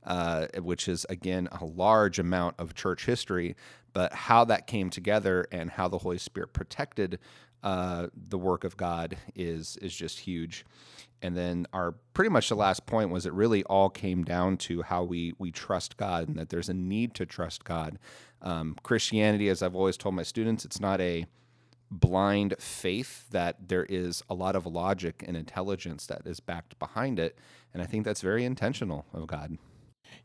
uh, 0.04 0.46
which 0.58 0.88
is 0.88 1.04
again 1.10 1.49
a 1.60 1.64
large 1.64 2.18
amount 2.18 2.54
of 2.58 2.75
church 2.75 3.06
history. 3.06 3.56
But 3.92 4.12
how 4.12 4.44
that 4.44 4.68
came 4.68 4.88
together 4.88 5.46
and 5.50 5.70
how 5.70 5.88
the 5.88 5.99
Holy 5.99 6.18
Spirit 6.18 6.52
protected 6.52 7.18
uh, 7.62 8.09
the 8.29 8.38
work 8.38 8.64
of 8.64 8.76
God 8.76 9.17
is 9.35 9.76
is 9.79 9.95
just 9.95 10.21
huge. 10.21 10.64
And 11.23 11.37
then 11.37 11.67
our 11.73 11.93
pretty 12.14 12.31
much 12.31 12.49
the 12.49 12.55
last 12.55 12.87
point 12.87 13.11
was 13.11 13.26
it 13.26 13.33
really 13.33 13.62
all 13.64 13.90
came 13.90 14.25
down 14.25 14.57
to 14.59 14.83
how 14.83 15.02
we 15.05 15.35
we 15.38 15.50
trust 15.50 15.97
God 15.97 16.29
and 16.29 16.37
that 16.38 16.49
there's 16.49 16.69
a 16.69 16.75
need 16.75 17.14
to 17.14 17.26
trust 17.26 17.64
God. 17.64 17.99
Um, 18.43 18.76
Christianity, 18.83 19.49
as 19.49 19.62
I've 19.62 19.76
always 19.76 19.99
told 19.99 20.14
my 20.14 20.23
students, 20.23 20.64
it's 20.64 20.81
not 20.81 21.00
a 21.00 21.26
blind 21.90 22.55
faith 22.59 23.29
that 23.31 23.69
there 23.69 23.85
is 23.88 24.23
a 24.31 24.35
lot 24.35 24.55
of 24.55 24.64
logic 24.64 25.25
and 25.26 25.37
intelligence 25.37 26.07
that 26.07 26.23
is 26.25 26.38
backed 26.38 26.79
behind 26.79 27.19
it 27.19 27.37
and 27.75 27.83
i 27.83 27.87
think 27.87 28.05
that's 28.05 28.21
very 28.21 28.45
intentional 28.45 29.05
of 29.12 29.26
god 29.26 29.59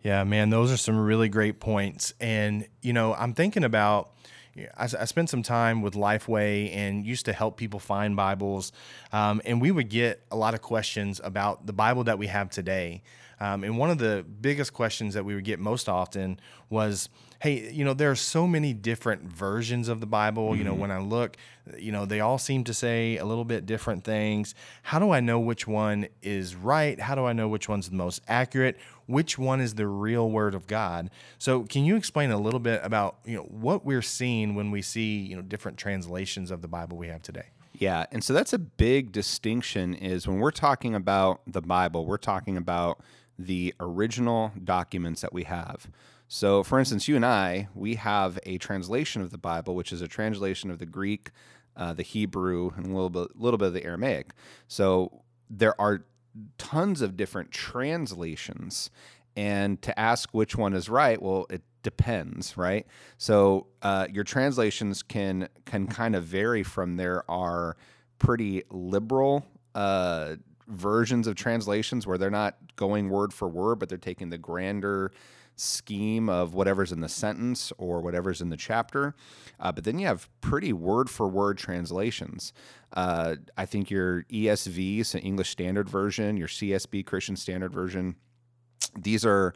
yeah 0.03 0.23
man 0.23 0.51
those 0.51 0.71
are 0.71 0.77
some 0.77 0.95
really 0.95 1.27
great 1.27 1.59
points 1.59 2.13
and 2.19 2.67
you 2.83 2.93
know 2.93 3.15
i'm 3.15 3.33
thinking 3.33 3.63
about 3.63 4.11
I, 4.77 4.83
I 4.83 5.05
spent 5.05 5.29
some 5.29 5.43
time 5.43 5.81
with 5.81 5.93
Lifeway 5.93 6.73
and 6.73 7.05
used 7.05 7.25
to 7.25 7.33
help 7.33 7.57
people 7.57 7.79
find 7.79 8.15
Bibles. 8.15 8.71
Um, 9.11 9.41
and 9.45 9.61
we 9.61 9.71
would 9.71 9.89
get 9.89 10.21
a 10.31 10.35
lot 10.35 10.53
of 10.53 10.61
questions 10.61 11.19
about 11.23 11.65
the 11.65 11.73
Bible 11.73 12.03
that 12.05 12.17
we 12.17 12.27
have 12.27 12.49
today. 12.49 13.03
Um, 13.39 13.63
and 13.63 13.77
one 13.77 13.89
of 13.89 13.97
the 13.97 14.25
biggest 14.41 14.73
questions 14.73 15.13
that 15.13 15.25
we 15.25 15.35
would 15.35 15.43
get 15.43 15.59
most 15.59 15.89
often 15.89 16.39
was, 16.69 17.09
hey, 17.41 17.69
you 17.69 17.83
know, 17.83 17.93
there 17.93 18.09
are 18.09 18.15
so 18.15 18.47
many 18.47 18.73
different 18.73 19.23
versions 19.23 19.89
of 19.89 19.99
the 19.99 20.05
Bible. 20.05 20.49
Mm-hmm. 20.49 20.57
You 20.57 20.63
know, 20.63 20.71
mm-hmm. 20.71 20.81
when 20.81 20.91
I 20.91 20.99
look, 20.99 21.35
you 21.77 21.91
know, 21.91 22.05
they 22.05 22.21
all 22.21 22.37
seem 22.37 22.63
to 22.65 22.73
say 22.73 23.17
a 23.17 23.25
little 23.25 23.43
bit 23.43 23.65
different 23.65 24.03
things. 24.03 24.55
How 24.83 24.99
do 24.99 25.11
I 25.11 25.19
know 25.19 25.39
which 25.39 25.67
one 25.67 26.07
is 26.21 26.55
right? 26.55 26.99
How 26.99 27.15
do 27.15 27.25
I 27.25 27.33
know 27.33 27.47
which 27.47 27.67
one's 27.67 27.89
the 27.89 27.95
most 27.95 28.21
accurate? 28.27 28.77
Which 29.07 29.37
one 29.37 29.61
is 29.61 29.75
the 29.75 29.87
real 29.87 30.29
word 30.29 30.55
of 30.55 30.67
God? 30.67 31.09
So, 31.37 31.63
can 31.63 31.85
you 31.85 31.95
explain 31.95 32.31
a 32.31 32.39
little 32.39 32.59
bit 32.59 32.81
about, 32.83 33.17
you 33.25 33.37
know, 33.37 33.43
what 33.43 33.85
we're 33.85 34.01
seeing 34.01 34.55
when 34.55 34.71
we 34.71 34.81
see, 34.81 35.17
you 35.17 35.35
know, 35.35 35.41
different 35.41 35.77
translations 35.77 36.51
of 36.51 36.61
the 36.61 36.67
Bible 36.67 36.97
we 36.97 37.07
have 37.07 37.21
today? 37.21 37.47
Yeah, 37.77 38.05
and 38.11 38.23
so 38.23 38.33
that's 38.33 38.53
a 38.53 38.59
big 38.59 39.11
distinction 39.11 39.93
is 39.93 40.27
when 40.27 40.39
we're 40.39 40.51
talking 40.51 40.95
about 40.95 41.41
the 41.45 41.61
Bible, 41.61 42.05
we're 42.05 42.17
talking 42.17 42.57
about 42.57 43.01
the 43.37 43.73
original 43.79 44.53
documents 44.63 45.21
that 45.21 45.33
we 45.33 45.43
have. 45.43 45.87
So, 46.27 46.63
for 46.63 46.79
instance, 46.79 47.07
you 47.07 47.15
and 47.15 47.25
I, 47.25 47.67
we 47.75 47.95
have 47.95 48.39
a 48.45 48.57
translation 48.57 49.21
of 49.21 49.29
the 49.31 49.37
Bible, 49.37 49.75
which 49.75 49.91
is 49.91 50.01
a 50.01 50.07
translation 50.07 50.71
of 50.71 50.79
the 50.79 50.85
Greek, 50.85 51.31
uh, 51.75 51.93
the 51.93 52.03
Hebrew, 52.03 52.71
and 52.75 52.85
a 52.85 52.89
little 52.89 53.09
bit, 53.09 53.35
little 53.35 53.57
bit 53.57 53.67
of 53.67 53.73
the 53.73 53.83
Aramaic. 53.83 54.31
So, 54.67 55.23
there 55.49 55.79
are 55.79 56.05
tons 56.57 57.01
of 57.01 57.17
different 57.17 57.51
translations, 57.51 58.89
and 59.35 59.81
to 59.81 59.97
ask 59.99 60.29
which 60.33 60.55
one 60.55 60.73
is 60.73 60.89
right, 60.89 61.21
well, 61.21 61.45
it 61.49 61.61
depends, 61.83 62.57
right? 62.57 62.85
So, 63.17 63.67
uh, 63.81 64.07
your 64.11 64.23
translations 64.23 65.03
can 65.03 65.49
can 65.65 65.87
kind 65.87 66.15
of 66.15 66.23
vary 66.23 66.63
from 66.63 66.97
there 66.97 67.29
are 67.29 67.77
pretty 68.19 68.63
liberal. 68.69 69.45
Uh, 69.73 70.35
versions 70.67 71.27
of 71.27 71.35
translations 71.35 72.07
where 72.07 72.17
they're 72.17 72.29
not 72.29 72.57
going 72.75 73.09
word 73.09 73.33
for 73.33 73.47
word, 73.47 73.79
but 73.79 73.89
they're 73.89 73.97
taking 73.97 74.29
the 74.29 74.37
grander 74.37 75.11
scheme 75.57 76.27
of 76.27 76.53
whatever's 76.53 76.91
in 76.91 76.99
the 76.99 77.09
sentence 77.09 77.71
or 77.77 78.01
whatever's 78.01 78.41
in 78.41 78.49
the 78.49 78.57
chapter. 78.57 79.15
Uh, 79.59 79.71
but 79.71 79.83
then 79.83 79.97
you 79.97 80.05
have 80.05 80.29
pretty 80.41 80.73
word 80.73 81.09
for 81.09 81.27
word 81.27 81.57
translations. 81.57 82.51
Uh, 82.93 83.35
I 83.57 83.65
think 83.65 83.89
your 83.89 84.23
ESV, 84.23 85.05
so 85.05 85.17
English 85.19 85.49
Standard 85.49 85.89
Version, 85.89 86.37
your 86.37 86.47
CSB, 86.47 87.05
Christian 87.05 87.35
Standard 87.35 87.73
Version, 87.73 88.15
these 88.97 89.25
are 89.25 89.53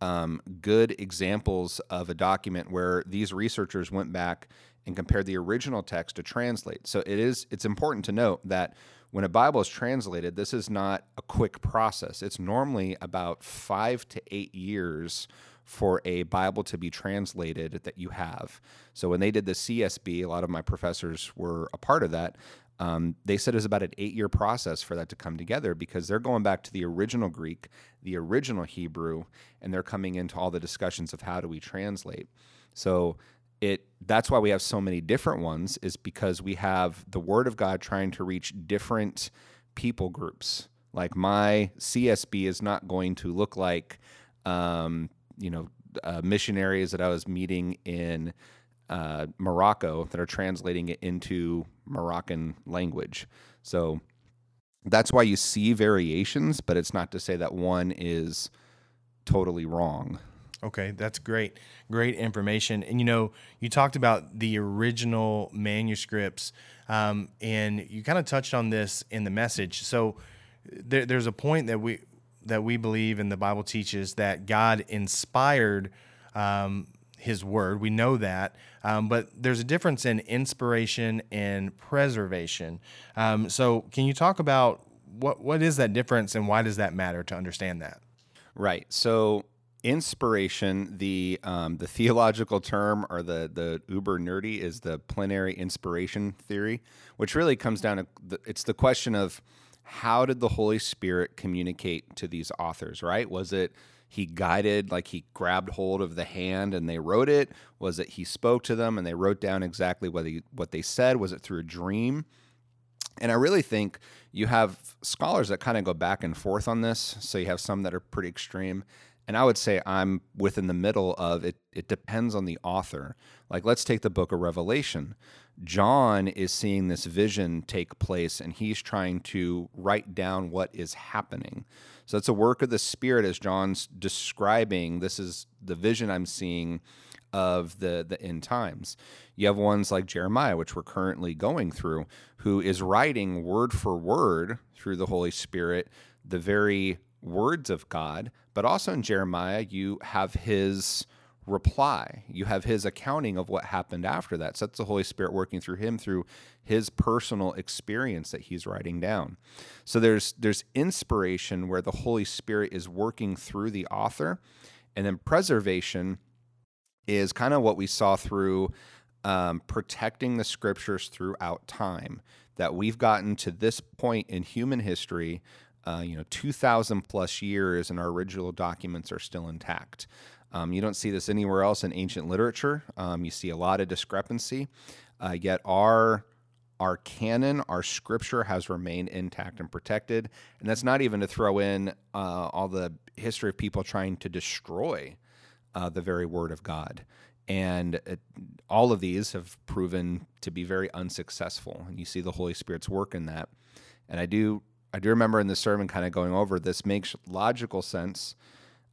um, 0.00 0.40
good 0.60 0.94
examples 0.98 1.80
of 1.90 2.10
a 2.10 2.14
document 2.14 2.70
where 2.70 3.02
these 3.06 3.32
researchers 3.32 3.90
went 3.90 4.12
back 4.12 4.48
and 4.86 4.94
compared 4.94 5.26
the 5.26 5.36
original 5.36 5.82
text 5.82 6.16
to 6.16 6.22
translate. 6.22 6.86
So 6.86 7.00
it 7.00 7.18
is 7.18 7.46
it's 7.50 7.64
important 7.64 8.04
to 8.06 8.12
note 8.12 8.40
that 8.48 8.74
when 9.10 9.24
a 9.24 9.28
Bible 9.28 9.60
is 9.60 9.68
translated, 9.68 10.36
this 10.36 10.52
is 10.52 10.68
not 10.68 11.04
a 11.16 11.22
quick 11.22 11.60
process. 11.60 12.22
It's 12.22 12.38
normally 12.38 12.96
about 13.00 13.42
five 13.42 14.08
to 14.10 14.22
eight 14.30 14.54
years 14.54 15.28
for 15.64 16.00
a 16.04 16.22
Bible 16.24 16.62
to 16.64 16.78
be 16.78 16.90
translated 16.90 17.80
that 17.82 17.98
you 17.98 18.10
have. 18.10 18.60
So 18.94 19.08
when 19.08 19.20
they 19.20 19.30
did 19.30 19.46
the 19.46 19.52
CSB, 19.52 20.24
a 20.24 20.28
lot 20.28 20.44
of 20.44 20.50
my 20.50 20.62
professors 20.62 21.32
were 21.34 21.68
a 21.72 21.78
part 21.78 22.02
of 22.02 22.12
that. 22.12 22.36
Um, 22.78 23.16
they 23.24 23.36
said 23.36 23.54
it 23.54 23.56
was 23.56 23.64
about 23.64 23.82
an 23.82 23.92
eight 23.98 24.14
year 24.14 24.28
process 24.28 24.82
for 24.82 24.94
that 24.96 25.08
to 25.08 25.16
come 25.16 25.36
together 25.36 25.74
because 25.74 26.06
they're 26.06 26.18
going 26.18 26.42
back 26.42 26.62
to 26.64 26.72
the 26.72 26.84
original 26.84 27.28
Greek, 27.28 27.68
the 28.02 28.16
original 28.16 28.64
Hebrew, 28.64 29.24
and 29.60 29.72
they're 29.72 29.82
coming 29.82 30.14
into 30.14 30.36
all 30.36 30.50
the 30.50 30.60
discussions 30.60 31.12
of 31.12 31.22
how 31.22 31.40
do 31.40 31.48
we 31.48 31.58
translate. 31.58 32.28
So 32.74 33.16
it 33.60 33.86
that's 34.04 34.30
why 34.30 34.38
we 34.38 34.50
have 34.50 34.62
so 34.62 34.80
many 34.80 35.00
different 35.00 35.42
ones 35.42 35.78
is 35.82 35.96
because 35.96 36.40
we 36.42 36.54
have 36.54 37.04
the 37.10 37.20
word 37.20 37.46
of 37.46 37.56
God 37.56 37.80
trying 37.80 38.10
to 38.12 38.24
reach 38.24 38.54
different 38.66 39.30
people 39.74 40.10
groups. 40.10 40.68
Like 40.92 41.16
my 41.16 41.70
CSB 41.78 42.46
is 42.46 42.62
not 42.62 42.86
going 42.86 43.14
to 43.16 43.32
look 43.32 43.56
like, 43.56 43.98
um, 44.44 45.10
you 45.38 45.50
know, 45.50 45.68
uh, 46.04 46.20
missionaries 46.22 46.90
that 46.92 47.00
I 47.00 47.08
was 47.08 47.26
meeting 47.26 47.78
in 47.84 48.32
uh, 48.88 49.26
Morocco 49.38 50.04
that 50.10 50.20
are 50.20 50.26
translating 50.26 50.88
it 50.88 50.98
into 51.02 51.66
Moroccan 51.84 52.54
language. 52.66 53.26
So 53.62 54.00
that's 54.84 55.12
why 55.12 55.22
you 55.22 55.36
see 55.36 55.72
variations, 55.72 56.60
but 56.60 56.76
it's 56.76 56.94
not 56.94 57.10
to 57.12 57.20
say 57.20 57.36
that 57.36 57.52
one 57.52 57.90
is 57.90 58.50
totally 59.24 59.66
wrong. 59.66 60.18
Okay, 60.62 60.92
that's 60.92 61.18
great. 61.18 61.58
Great 61.90 62.14
information. 62.14 62.82
And 62.82 62.98
you 62.98 63.04
know, 63.04 63.32
you 63.60 63.68
talked 63.68 63.94
about 63.94 64.38
the 64.38 64.58
original 64.58 65.50
manuscripts, 65.52 66.52
um, 66.88 67.28
and 67.40 67.86
you 67.90 68.02
kind 68.02 68.18
of 68.18 68.24
touched 68.24 68.54
on 68.54 68.70
this 68.70 69.04
in 69.10 69.24
the 69.24 69.30
message. 69.30 69.82
So 69.82 70.16
there, 70.64 71.04
there's 71.04 71.26
a 71.26 71.32
point 71.32 71.66
that 71.66 71.80
we 71.80 72.00
that 72.46 72.62
we 72.62 72.76
believe 72.76 73.18
and 73.18 73.30
the 73.30 73.36
Bible 73.36 73.64
teaches 73.64 74.14
that 74.14 74.46
God 74.46 74.84
inspired 74.88 75.90
um, 76.34 76.86
His 77.18 77.44
Word. 77.44 77.80
We 77.80 77.90
know 77.90 78.16
that, 78.16 78.56
um, 78.82 79.08
but 79.08 79.28
there's 79.36 79.60
a 79.60 79.64
difference 79.64 80.06
in 80.06 80.20
inspiration 80.20 81.22
and 81.30 81.76
preservation. 81.76 82.80
Um, 83.14 83.50
so, 83.50 83.82
can 83.92 84.04
you 84.04 84.14
talk 84.14 84.38
about 84.38 84.86
what 85.18 85.42
what 85.42 85.62
is 85.62 85.76
that 85.76 85.92
difference 85.92 86.34
and 86.34 86.48
why 86.48 86.62
does 86.62 86.76
that 86.76 86.94
matter 86.94 87.22
to 87.24 87.34
understand 87.34 87.82
that? 87.82 88.00
Right. 88.54 88.86
So 88.88 89.44
inspiration, 89.82 90.96
the 90.98 91.38
um, 91.42 91.76
the 91.76 91.86
theological 91.86 92.60
term 92.60 93.06
or 93.10 93.22
the 93.22 93.50
the 93.52 93.82
uber 93.88 94.18
nerdy 94.18 94.58
is 94.58 94.80
the 94.80 94.98
plenary 94.98 95.54
inspiration 95.54 96.32
theory, 96.32 96.82
which 97.16 97.34
really 97.34 97.56
comes 97.56 97.80
down 97.80 97.98
to 97.98 98.06
the, 98.26 98.40
it's 98.46 98.62
the 98.62 98.74
question 98.74 99.14
of 99.14 99.40
how 99.82 100.26
did 100.26 100.40
the 100.40 100.48
Holy 100.48 100.78
Spirit 100.78 101.36
communicate 101.36 102.16
to 102.16 102.26
these 102.26 102.50
authors? 102.58 103.02
Right? 103.02 103.30
Was 103.30 103.52
it 103.52 103.72
he 104.08 104.26
guided 104.26 104.90
like 104.90 105.08
he 105.08 105.24
grabbed 105.34 105.70
hold 105.70 106.00
of 106.00 106.14
the 106.14 106.24
hand 106.24 106.74
and 106.74 106.88
they 106.88 106.98
wrote 106.98 107.28
it? 107.28 107.50
Was 107.78 107.98
it 107.98 108.10
he 108.10 108.24
spoke 108.24 108.62
to 108.64 108.74
them 108.74 108.98
and 108.98 109.06
they 109.06 109.14
wrote 109.14 109.40
down 109.40 109.62
exactly 109.62 110.08
what 110.08 110.26
he, 110.26 110.42
what 110.52 110.70
they 110.70 110.82
said? 110.82 111.16
Was 111.16 111.32
it 111.32 111.40
through 111.40 111.60
a 111.60 111.64
dream? 111.64 112.24
And 113.20 113.32
I 113.32 113.34
really 113.34 113.62
think 113.62 113.98
you 114.30 114.46
have 114.46 114.78
scholars 115.02 115.48
that 115.48 115.58
kind 115.58 115.78
of 115.78 115.84
go 115.84 115.94
back 115.94 116.22
and 116.22 116.36
forth 116.36 116.68
on 116.68 116.82
this. 116.82 117.16
So 117.20 117.38
you 117.38 117.46
have 117.46 117.60
some 117.60 117.82
that 117.82 117.94
are 117.94 118.00
pretty 118.00 118.28
extreme. 118.28 118.84
And 119.28 119.36
I 119.36 119.44
would 119.44 119.58
say 119.58 119.80
I'm 119.84 120.20
within 120.36 120.68
the 120.68 120.74
middle 120.74 121.14
of 121.14 121.44
it. 121.44 121.56
It 121.72 121.88
depends 121.88 122.34
on 122.34 122.44
the 122.44 122.58
author. 122.62 123.16
Like, 123.50 123.64
let's 123.64 123.84
take 123.84 124.02
the 124.02 124.10
book 124.10 124.30
of 124.32 124.40
Revelation. 124.40 125.14
John 125.64 126.28
is 126.28 126.52
seeing 126.52 126.88
this 126.88 127.06
vision 127.06 127.62
take 127.62 127.98
place 127.98 128.40
and 128.40 128.52
he's 128.52 128.80
trying 128.82 129.20
to 129.20 129.68
write 129.74 130.14
down 130.14 130.50
what 130.50 130.70
is 130.72 130.94
happening. 130.94 131.64
So 132.04 132.18
it's 132.18 132.28
a 132.28 132.34
work 132.34 132.62
of 132.62 132.70
the 132.70 132.78
Spirit 132.78 133.24
as 133.24 133.38
John's 133.38 133.86
describing 133.86 135.00
this 135.00 135.18
is 135.18 135.46
the 135.62 135.74
vision 135.74 136.10
I'm 136.10 136.26
seeing 136.26 136.80
of 137.32 137.80
the 137.80 138.04
the 138.06 138.20
end 138.22 138.42
times. 138.42 138.96
You 139.34 139.46
have 139.48 139.56
ones 139.56 139.90
like 139.90 140.06
Jeremiah, 140.06 140.56
which 140.56 140.76
we're 140.76 140.82
currently 140.82 141.34
going 141.34 141.72
through, 141.72 142.06
who 142.38 142.60
is 142.60 142.80
writing 142.80 143.42
word 143.42 143.72
for 143.72 143.96
word 143.96 144.58
through 144.74 144.96
the 144.96 145.06
Holy 145.06 145.30
Spirit 145.30 145.88
the 146.28 146.38
very 146.38 146.98
words 147.26 147.68
of 147.68 147.88
God. 147.88 148.30
But 148.54 148.64
also 148.64 148.92
in 148.92 149.02
Jeremiah, 149.02 149.66
you 149.68 149.98
have 150.02 150.34
his 150.34 151.06
reply. 151.46 152.24
You 152.28 152.44
have 152.46 152.64
his 152.64 152.84
accounting 152.84 153.36
of 153.36 153.48
what 153.48 153.66
happened 153.66 154.04
after 154.04 154.36
that. 154.36 154.56
So 154.56 154.66
that's 154.66 154.78
the 154.78 154.84
Holy 154.84 155.04
Spirit 155.04 155.32
working 155.32 155.60
through 155.60 155.76
him 155.76 155.96
through 155.96 156.26
his 156.62 156.90
personal 156.90 157.52
experience 157.52 158.32
that 158.32 158.42
he's 158.42 158.66
writing 158.66 159.00
down. 159.00 159.36
So 159.84 160.00
there's 160.00 160.34
there's 160.38 160.64
inspiration 160.74 161.68
where 161.68 161.82
the 161.82 161.92
Holy 161.92 162.24
Spirit 162.24 162.72
is 162.72 162.88
working 162.88 163.36
through 163.36 163.70
the 163.70 163.86
author, 163.86 164.40
and 164.96 165.06
then 165.06 165.18
preservation 165.18 166.18
is 167.06 167.32
kind 167.32 167.54
of 167.54 167.62
what 167.62 167.76
we 167.76 167.86
saw 167.86 168.16
through 168.16 168.72
um, 169.22 169.62
protecting 169.68 170.36
the 170.36 170.44
scriptures 170.44 171.08
throughout 171.08 171.66
time. 171.66 172.20
That 172.56 172.74
we've 172.74 172.96
gotten 172.96 173.36
to 173.36 173.50
this 173.50 173.80
point 173.80 174.30
in 174.30 174.42
human 174.42 174.80
history, 174.80 175.42
uh, 175.86 176.02
you 176.04 176.16
know, 176.16 176.24
2,000 176.30 177.08
plus 177.08 177.40
years, 177.42 177.90
and 177.90 177.98
our 177.98 178.08
original 178.08 178.52
documents 178.52 179.12
are 179.12 179.18
still 179.18 179.48
intact. 179.48 180.06
Um, 180.52 180.72
you 180.72 180.80
don't 180.80 180.94
see 180.94 181.10
this 181.10 181.28
anywhere 181.28 181.62
else 181.62 181.84
in 181.84 181.92
ancient 181.92 182.28
literature. 182.28 182.82
Um, 182.96 183.24
you 183.24 183.30
see 183.30 183.50
a 183.50 183.56
lot 183.56 183.80
of 183.80 183.88
discrepancy, 183.88 184.68
uh, 185.20 185.36
yet 185.38 185.60
our 185.64 186.24
our 186.78 186.98
canon, 186.98 187.62
our 187.68 187.82
scripture 187.82 188.44
has 188.44 188.68
remained 188.68 189.08
intact 189.08 189.60
and 189.60 189.70
protected. 189.70 190.28
And 190.60 190.68
that's 190.68 190.84
not 190.84 191.00
even 191.00 191.20
to 191.20 191.26
throw 191.26 191.58
in 191.58 191.88
uh, 192.14 192.48
all 192.52 192.68
the 192.68 192.92
history 193.16 193.48
of 193.48 193.56
people 193.56 193.82
trying 193.82 194.18
to 194.18 194.28
destroy 194.28 195.16
uh, 195.74 195.88
the 195.88 196.02
very 196.02 196.26
word 196.26 196.52
of 196.52 196.62
God. 196.62 197.04
And 197.48 197.94
it, 198.06 198.20
all 198.68 198.92
of 198.92 199.00
these 199.00 199.32
have 199.32 199.56
proven 199.66 200.26
to 200.40 200.50
be 200.50 200.64
very 200.64 200.92
unsuccessful. 200.92 201.86
And 201.88 201.98
you 201.98 202.04
see 202.04 202.20
the 202.20 202.32
Holy 202.32 202.54
Spirit's 202.54 202.88
work 202.88 203.14
in 203.14 203.26
that. 203.26 203.48
And 204.08 204.20
I 204.20 204.26
do, 204.26 204.62
I 204.92 204.98
do 204.98 205.08
remember 205.10 205.40
in 205.40 205.46
the 205.46 205.56
sermon 205.56 205.88
kind 205.88 206.06
of 206.06 206.12
going 206.12 206.32
over 206.32 206.58
this 206.58 206.86
makes 206.86 207.14
logical 207.26 207.82
sense 207.82 208.34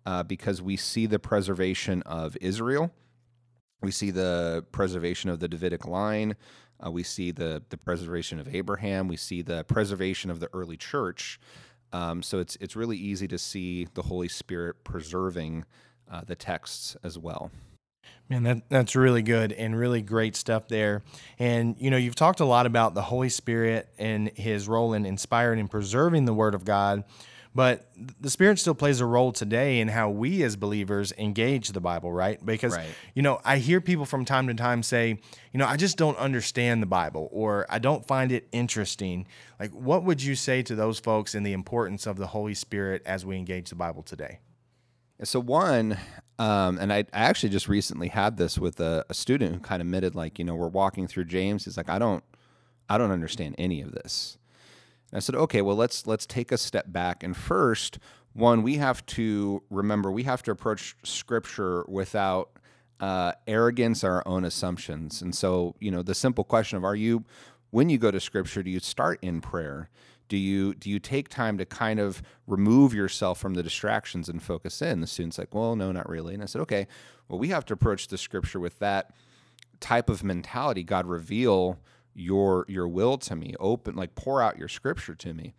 uh, 0.06 0.24
because 0.24 0.62
we 0.62 0.76
see 0.76 1.06
the 1.06 1.20
preservation 1.20 2.02
of 2.04 2.38
Israel, 2.42 2.92
we 3.82 3.92
see 3.92 4.12
the 4.12 4.66
preservation 4.72 5.30
of 5.30 5.40
the 5.40 5.48
Davidic 5.48 5.86
line, 5.86 6.36
uh, 6.86 6.92
we 6.92 7.04
see 7.04 7.32
the 7.32 7.64
the 7.70 7.78
preservation 7.78 8.40
of 8.40 8.54
Abraham, 8.54 9.08
we 9.08 9.18
see 9.18 9.42
the 9.42 9.64
preservation 9.66 10.30
of 10.30 10.40
the 10.40 10.50
early 10.54 10.78
church. 10.78 11.40
Um, 11.94 12.24
so 12.24 12.40
it's 12.40 12.58
it's 12.60 12.76
really 12.76 12.98
easy 12.98 13.28
to 13.28 13.38
see 13.38 13.88
the 13.94 14.02
Holy 14.02 14.28
Spirit 14.28 14.84
preserving 14.84 15.66
uh, 16.12 16.22
the 16.26 16.36
texts 16.36 16.98
as 17.04 17.18
well. 17.18 17.52
Man, 18.30 18.44
that, 18.44 18.70
that's 18.70 18.96
really 18.96 19.22
good 19.22 19.52
and 19.52 19.78
really 19.78 20.02
great 20.02 20.36
stuff 20.36 20.68
there. 20.68 21.04
And, 21.40 21.76
you 21.78 21.92
know, 21.92 21.98
you've 21.98 22.16
talked 22.16 22.40
a 22.40 22.46
lot 22.46 22.66
about 22.66 22.94
the 22.94 23.02
Holy 23.02 23.30
Spirit 23.30 23.90
and 23.98 24.30
his 24.36 24.68
role 24.68 24.94
in 24.94 25.06
inspiring 25.06 25.60
and 25.60 25.70
preserving 25.70 26.26
the 26.26 26.34
Word 26.34 26.56
of 26.56 26.64
God, 26.64 27.04
but 27.56 27.88
the 28.20 28.30
Spirit 28.30 28.58
still 28.58 28.74
plays 28.74 29.00
a 29.00 29.06
role 29.06 29.32
today 29.32 29.80
in 29.80 29.88
how 29.88 30.10
we 30.10 30.42
as 30.42 30.56
believers 30.56 31.14
engage 31.18 31.70
the 31.70 31.82
Bible, 31.82 32.12
right? 32.12 32.44
Because, 32.44 32.74
right. 32.74 32.88
you 33.14 33.22
know, 33.22 33.40
I 33.46 33.58
hear 33.58 33.80
people 33.80 34.06
from 34.06 34.26
time 34.26 34.48
to 34.48 34.54
time 34.56 34.82
say, 34.82 35.20
you 35.52 35.58
know, 35.60 35.68
I 35.68 35.78
just 35.78 35.98
don't 35.98 36.18
understand 36.18 36.82
the 36.82 36.88
Bible 36.88 37.30
or 37.32 37.68
I 37.70 37.78
don't 37.78 38.08
find 38.08 38.32
it 38.32 38.48
interesting. 38.52 39.28
Like, 39.60 39.72
what 39.72 40.04
would 40.04 40.24
you 40.24 40.34
say 40.34 40.64
to 40.64 40.76
those 40.76 40.98
folks 41.00 41.36
in 41.36 41.44
the 41.44 41.54
importance 41.54 42.08
of 42.08 42.18
the 42.18 42.28
Holy 42.28 42.56
Spirit 42.56 43.04
as 43.06 43.26
we 43.26 43.38
engage 43.38 43.70
the 43.70 43.76
Bible 43.76 44.02
today? 44.02 44.40
So 45.24 45.40
one, 45.40 45.98
um, 46.44 46.78
and 46.78 46.92
I, 46.92 47.06
I, 47.14 47.22
actually 47.22 47.50
just 47.50 47.70
recently 47.70 48.10
had 48.10 48.36
this 48.36 48.60
with 48.60 48.82
a, 48.82 49.06
a, 49.10 49.14
student 49.14 49.54
who 49.56 49.62
kind 49.62 49.82
of 49.82 49.88
admitted, 49.88 50.14
like, 50.14 50.38
you 50.38 50.44
know, 50.44 50.56
we're 50.56 50.68
walking 50.68 51.08
through 51.08 51.24
James. 51.24 51.64
He's 51.64 51.78
like, 51.78 51.88
I 51.88 51.98
don't, 51.98 52.22
I 52.90 52.98
don't 52.98 53.12
understand 53.12 53.56
any 53.58 53.80
of 53.82 53.94
this. 53.94 54.38
And 55.10 55.18
I 55.18 55.20
said, 55.22 55.36
okay, 55.36 55.62
well, 55.62 55.78
let's 55.78 56.06
let's 56.06 56.26
take 56.26 56.52
a 56.52 56.58
step 56.58 56.92
back. 56.92 57.24
And 57.24 57.38
first, 57.38 57.98
one, 58.34 58.62
we 58.62 58.76
have 58.76 59.06
to 59.06 59.64
remember 59.70 60.12
we 60.12 60.24
have 60.24 60.44
to 60.44 60.52
approach 60.52 60.98
Scripture 61.04 61.86
without 61.88 62.50
uh, 63.00 63.32
arrogance 63.48 64.04
or 64.04 64.12
our 64.12 64.28
own 64.28 64.44
assumptions. 64.44 65.22
And 65.22 65.34
so, 65.34 65.76
you 65.80 65.92
know, 65.92 66.02
the 66.02 66.16
simple 66.16 66.44
question 66.44 66.78
of, 66.78 66.84
are 66.84 66.96
you, 66.96 67.24
when 67.70 67.88
you 67.88 67.98
go 67.98 68.12
to 68.12 68.20
Scripture, 68.20 68.64
do 68.64 68.70
you 68.70 68.82
start 68.82 69.18
in 69.22 69.40
prayer? 69.40 69.90
Do 70.34 70.40
you 70.40 70.74
do 70.74 70.90
you 70.90 70.98
take 70.98 71.30
time 71.30 71.60
to 71.60 71.66
kind 71.66 72.00
of 72.00 72.24
remove 72.48 72.92
yourself 72.92 73.38
from 73.38 73.54
the 73.54 73.62
distractions 73.62 74.28
and 74.28 74.42
focus 74.42 74.82
in? 74.82 75.00
The 75.00 75.06
student's 75.06 75.38
like 75.38 75.54
well 75.54 75.76
no 75.76 75.92
not 75.92 76.10
really. 76.10 76.34
And 76.34 76.42
i 76.42 76.48
said 76.48 76.62
okay 76.62 76.88
well 77.28 77.38
we 77.38 77.50
have 77.50 77.66
to 77.66 77.74
approach 77.76 78.08
the 78.08 78.18
scripture 78.18 78.60
with 78.60 78.80
that 78.80 79.12
type 79.80 80.10
of 80.10 80.24
mentality. 80.24 80.84
God 80.84 81.06
reveal 81.06 81.78
your 82.16 82.66
your 82.68 82.88
will 82.88 83.20
to 83.20 83.36
me. 83.36 83.54
Open 83.60 83.96
like 83.96 84.16
pour 84.16 84.42
out 84.42 84.58
your 84.58 84.68
scripture 84.68 85.14
to 85.14 85.36
me. 85.36 85.54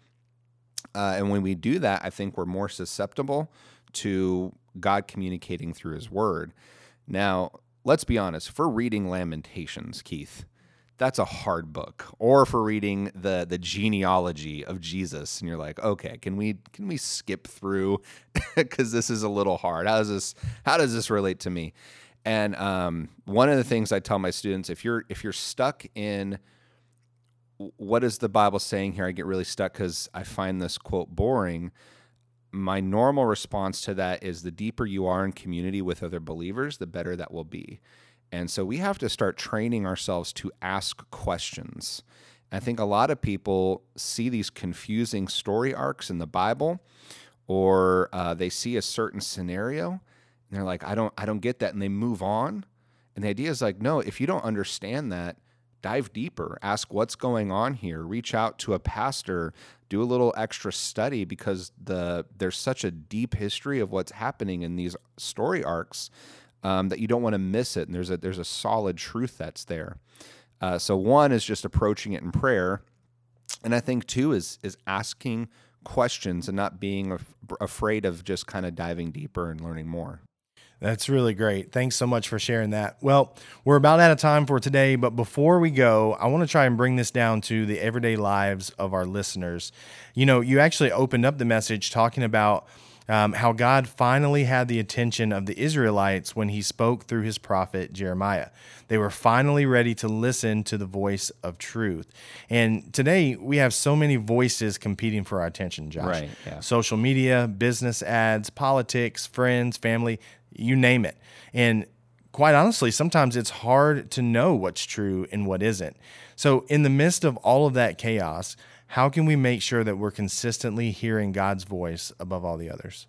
Uh, 0.92 1.14
and 1.18 1.30
when 1.30 1.42
we 1.42 1.54
do 1.54 1.78
that 1.78 2.04
i 2.04 2.10
think 2.10 2.37
we're 2.37 2.44
more 2.44 2.68
susceptible 2.68 3.52
to 3.92 4.52
god 4.80 5.06
communicating 5.06 5.72
through 5.72 5.94
his 5.94 6.10
word. 6.10 6.52
Now 7.06 7.52
let's 7.84 8.02
be 8.02 8.18
honest. 8.18 8.50
For 8.50 8.68
reading 8.68 9.08
lamentations 9.08 10.02
keith 10.02 10.46
that's 10.96 11.18
a 11.18 11.24
hard 11.24 11.72
book. 11.72 12.07
Or 12.18 12.46
for 12.46 12.62
reading 12.62 13.11
the 13.14 13.46
the 13.48 13.59
genealogy 13.59 14.64
of 14.64 14.80
Jesus 14.80 15.40
and 15.40 15.48
you're 15.48 15.59
like 15.59 15.83
okay 15.83 16.18
can 16.18 16.37
we 16.37 16.57
can 16.72 16.88
we 16.88 16.96
skip 16.96 17.46
through? 17.46 18.00
Cuz 18.70 18.92
this 18.92 19.11
is 19.11 19.22
a 19.22 19.28
little 19.28 19.57
hard. 19.57 19.87
How 19.87 19.98
does 19.98 20.09
this 20.09 20.35
how 20.64 20.76
does 20.76 20.94
this 20.94 21.11
relate 21.11 21.40
to 21.40 21.50
me? 21.50 21.72
And 22.24 22.57
um, 22.57 23.11
one 23.26 23.50
of 23.50 23.59
the 23.59 23.64
things 23.64 23.92
I 23.92 24.00
tell 24.00 24.18
my 24.18 24.30
students 24.30 24.70
if 24.70 24.85
you're 24.85 25.04
if 25.09 25.24
you're 25.24 25.33
stuck 25.33 25.85
in 25.94 26.38
what 27.76 28.02
is 28.02 28.18
the 28.18 28.28
Bible 28.28 28.59
saying 28.59 28.92
here? 28.92 29.07
I 29.07 29.12
get 29.12 29.26
really 29.26 29.44
stuck 29.44 29.74
cuz 29.74 30.09
I 30.14 30.22
find 30.22 30.61
this 30.61 30.78
quote 30.78 31.14
boring. 31.14 31.70
My 32.50 32.80
normal 32.80 33.26
response 33.26 33.80
to 33.83 33.94
that 33.94 34.22
is 34.22 34.42
the 34.42 34.52
deeper 34.52 34.87
you 34.87 35.07
are 35.07 35.24
in 35.24 35.33
community 35.33 35.83
with 35.83 36.04
other 36.04 36.20
believers 36.20 36.78
the 36.78 36.87
better 36.87 37.16
that 37.16 37.33
will 37.33 37.44
be 37.44 37.80
and 38.35 38.51
so 38.51 38.64
we 38.64 38.79
have 38.79 38.99
to 38.99 39.09
start 39.09 39.37
training 39.37 39.87
ourselves 39.87 40.33
to 40.33 40.51
ask 40.61 41.09
questions. 41.12 42.03
I 42.51 42.59
think 42.59 42.81
a 42.81 42.85
lot 42.85 43.11
of 43.11 43.20
people 43.20 43.85
see 43.97 44.29
these 44.29 44.51
confusing 44.51 45.29
story 45.29 45.73
arcs 45.73 46.11
in 46.11 46.18
the 46.18 46.27
Bible, 46.27 46.81
or 47.47 48.09
uh, 48.12 48.35
they 48.35 48.49
see 48.49 48.77
a 48.77 48.83
certain 48.83 49.20
scenario, 49.20 49.90
and 49.90 50.01
they're 50.51 50.64
like, 50.64 50.83
"I 50.83 50.97
don't, 50.97 51.12
I 51.16 51.27
don't 51.27 51.38
get 51.38 51.61
that," 51.61 51.75
and 51.75 51.81
they 51.81 51.88
move 51.88 52.23
on. 52.23 52.64
And 53.14 53.25
the 53.25 53.29
idea 53.29 53.51
is 53.51 53.62
like, 53.62 53.81
no, 53.81 54.01
if 54.01 54.20
you 54.20 54.27
don't 54.27 54.42
understand 54.42 55.12
that, 55.12 55.37
dive 55.81 56.12
deeper, 56.12 56.59
ask 56.61 56.92
what's 56.92 57.14
going 57.14 57.53
on 57.53 57.75
here, 57.75 58.03
reach 58.03 58.35
out 58.35 58.59
to 58.61 58.75
a 58.75 58.81
pastor, 58.81 59.53
do 59.88 60.03
a 60.03 60.05
little 60.05 60.35
extra 60.37 60.73
study 60.73 61.25
because 61.25 61.70
the 61.81 62.27
there's 62.37 62.57
such 62.57 62.83
a 62.83 62.90
deep 62.90 63.35
history 63.35 63.79
of 63.79 63.92
what's 63.92 64.11
happening 64.11 64.62
in 64.62 64.75
these 64.75 64.97
story 65.18 65.62
arcs 65.62 66.11
um, 66.64 66.88
that 66.88 66.98
you 66.98 67.07
don't 67.07 67.22
want 67.22 67.35
to 67.35 67.38
miss 67.38 67.77
it. 67.77 67.87
And 67.87 67.94
there's 67.94 68.11
a 68.11 68.16
there's 68.16 68.38
a 68.38 68.44
solid 68.44 68.96
truth 68.96 69.38
that's 69.38 69.64
there. 69.64 69.98
Uh, 70.61 70.79
so 70.79 70.96
one 70.96 71.31
is 71.31 71.44
just 71.44 71.64
approaching 71.64 72.14
it 72.14 72.22
in 72.22 72.33
prayer, 72.33 72.83
and 73.62 73.74
I 73.74 73.81
think 73.81 74.07
two 74.07 74.33
is 74.33 74.59
is 74.62 74.77
asking 74.87 75.48
questions 75.85 76.48
and 76.48 76.57
not 76.57 76.81
being 76.81 77.12
af- 77.12 77.35
afraid 77.61 78.07
of 78.07 78.24
just 78.24 78.46
kind 78.46 78.64
of 78.64 78.74
diving 78.74 79.11
deeper 79.11 79.50
and 79.50 79.61
learning 79.61 79.87
more. 79.87 80.22
That's 80.81 81.09
really 81.09 81.35
great. 81.35 81.72
Thanks 81.72 81.96
so 81.96 82.07
much 82.07 82.29
for 82.29 82.38
sharing 82.38 82.70
that. 82.70 82.98
Well, 83.00 83.37
we're 83.64 83.77
about 83.77 84.00
out 84.00 84.11
of 84.11 84.18
time 84.18 84.44
for 84.44 84.59
today, 84.59 84.96
but 84.96 85.11
before 85.11 85.59
we 85.61 85.70
go, 85.70 86.14
I 86.14 86.27
want 86.27 86.42
to 86.42 86.50
try 86.50 86.66
and 86.66 86.77
bring 86.77 86.96
this 86.96 87.11
down 87.11 87.40
to 87.42 87.64
the 87.64 87.81
everyday 87.81 88.16
lives 88.16 88.70
of 88.70 88.92
our 88.92 89.07
listeners. 89.07 89.72
You 90.14 90.27
know, 90.27 90.40
you 90.40 90.59
actually 90.59 90.92
opened 90.92 91.24
up 91.24 91.38
the 91.38 91.44
message 91.44 91.90
talking 91.90 92.22
about 92.22 92.66
um, 93.09 93.35
how 93.35 93.53
God 93.53 93.87
finally 93.87 94.45
had 94.45 94.69
the 94.69 94.79
attention 94.81 95.33
of 95.33 95.47
the 95.47 95.59
Israelites 95.59 96.35
when 96.35 96.49
he 96.49 96.62
spoke 96.62 97.05
through 97.05 97.23
his 97.23 97.38
prophet 97.38 97.93
Jeremiah. 97.93 98.49
They 98.88 98.99
were 98.99 99.11
finally 99.11 99.67
ready 99.67 99.95
to 99.97 100.09
listen 100.09 100.64
to 100.64 100.79
the 100.79 100.87
voice 100.87 101.31
of 101.43 101.59
truth. 101.59 102.11
And 102.49 102.93
today 102.93 103.37
we 103.37 103.59
have 103.59 103.75
so 103.75 103.95
many 103.95 104.17
voices 104.17 104.79
competing 104.79 105.25
for 105.25 105.40
our 105.40 105.47
attention, 105.47 105.90
Josh. 105.90 106.05
Right, 106.07 106.31
yeah. 106.47 106.61
Social 106.61 106.97
media, 106.97 107.47
business 107.47 108.03
ads, 108.03 108.51
politics, 108.51 109.27
friends, 109.27 109.77
family, 109.77 110.21
you 110.53 110.77
name 110.77 111.05
it. 111.05 111.19
And 111.53 111.87
quite 112.33 112.55
honestly, 112.55 112.90
sometimes 112.90 113.37
it's 113.37 113.51
hard 113.51 114.11
to 114.12 114.23
know 114.23 114.55
what's 114.55 114.85
true 114.85 115.27
and 115.31 115.47
what 115.47 115.62
isn't. 115.62 115.97
So, 116.37 116.64
in 116.69 116.83
the 116.83 116.90
midst 116.90 117.25
of 117.25 117.37
all 117.38 117.67
of 117.67 117.75
that 117.75 117.97
chaos, 117.97 118.57
how 118.94 119.09
can 119.09 119.26
we 119.26 119.35
make 119.35 119.61
sure 119.61 119.83
that 119.83 119.98
we're 119.98 120.12
consistently 120.12 120.92
hearing 120.92 121.33
God's 121.33 121.64
voice 121.64 122.12
above 122.20 122.44
all 122.44 122.57
the 122.57 122.70
others? 122.70 123.09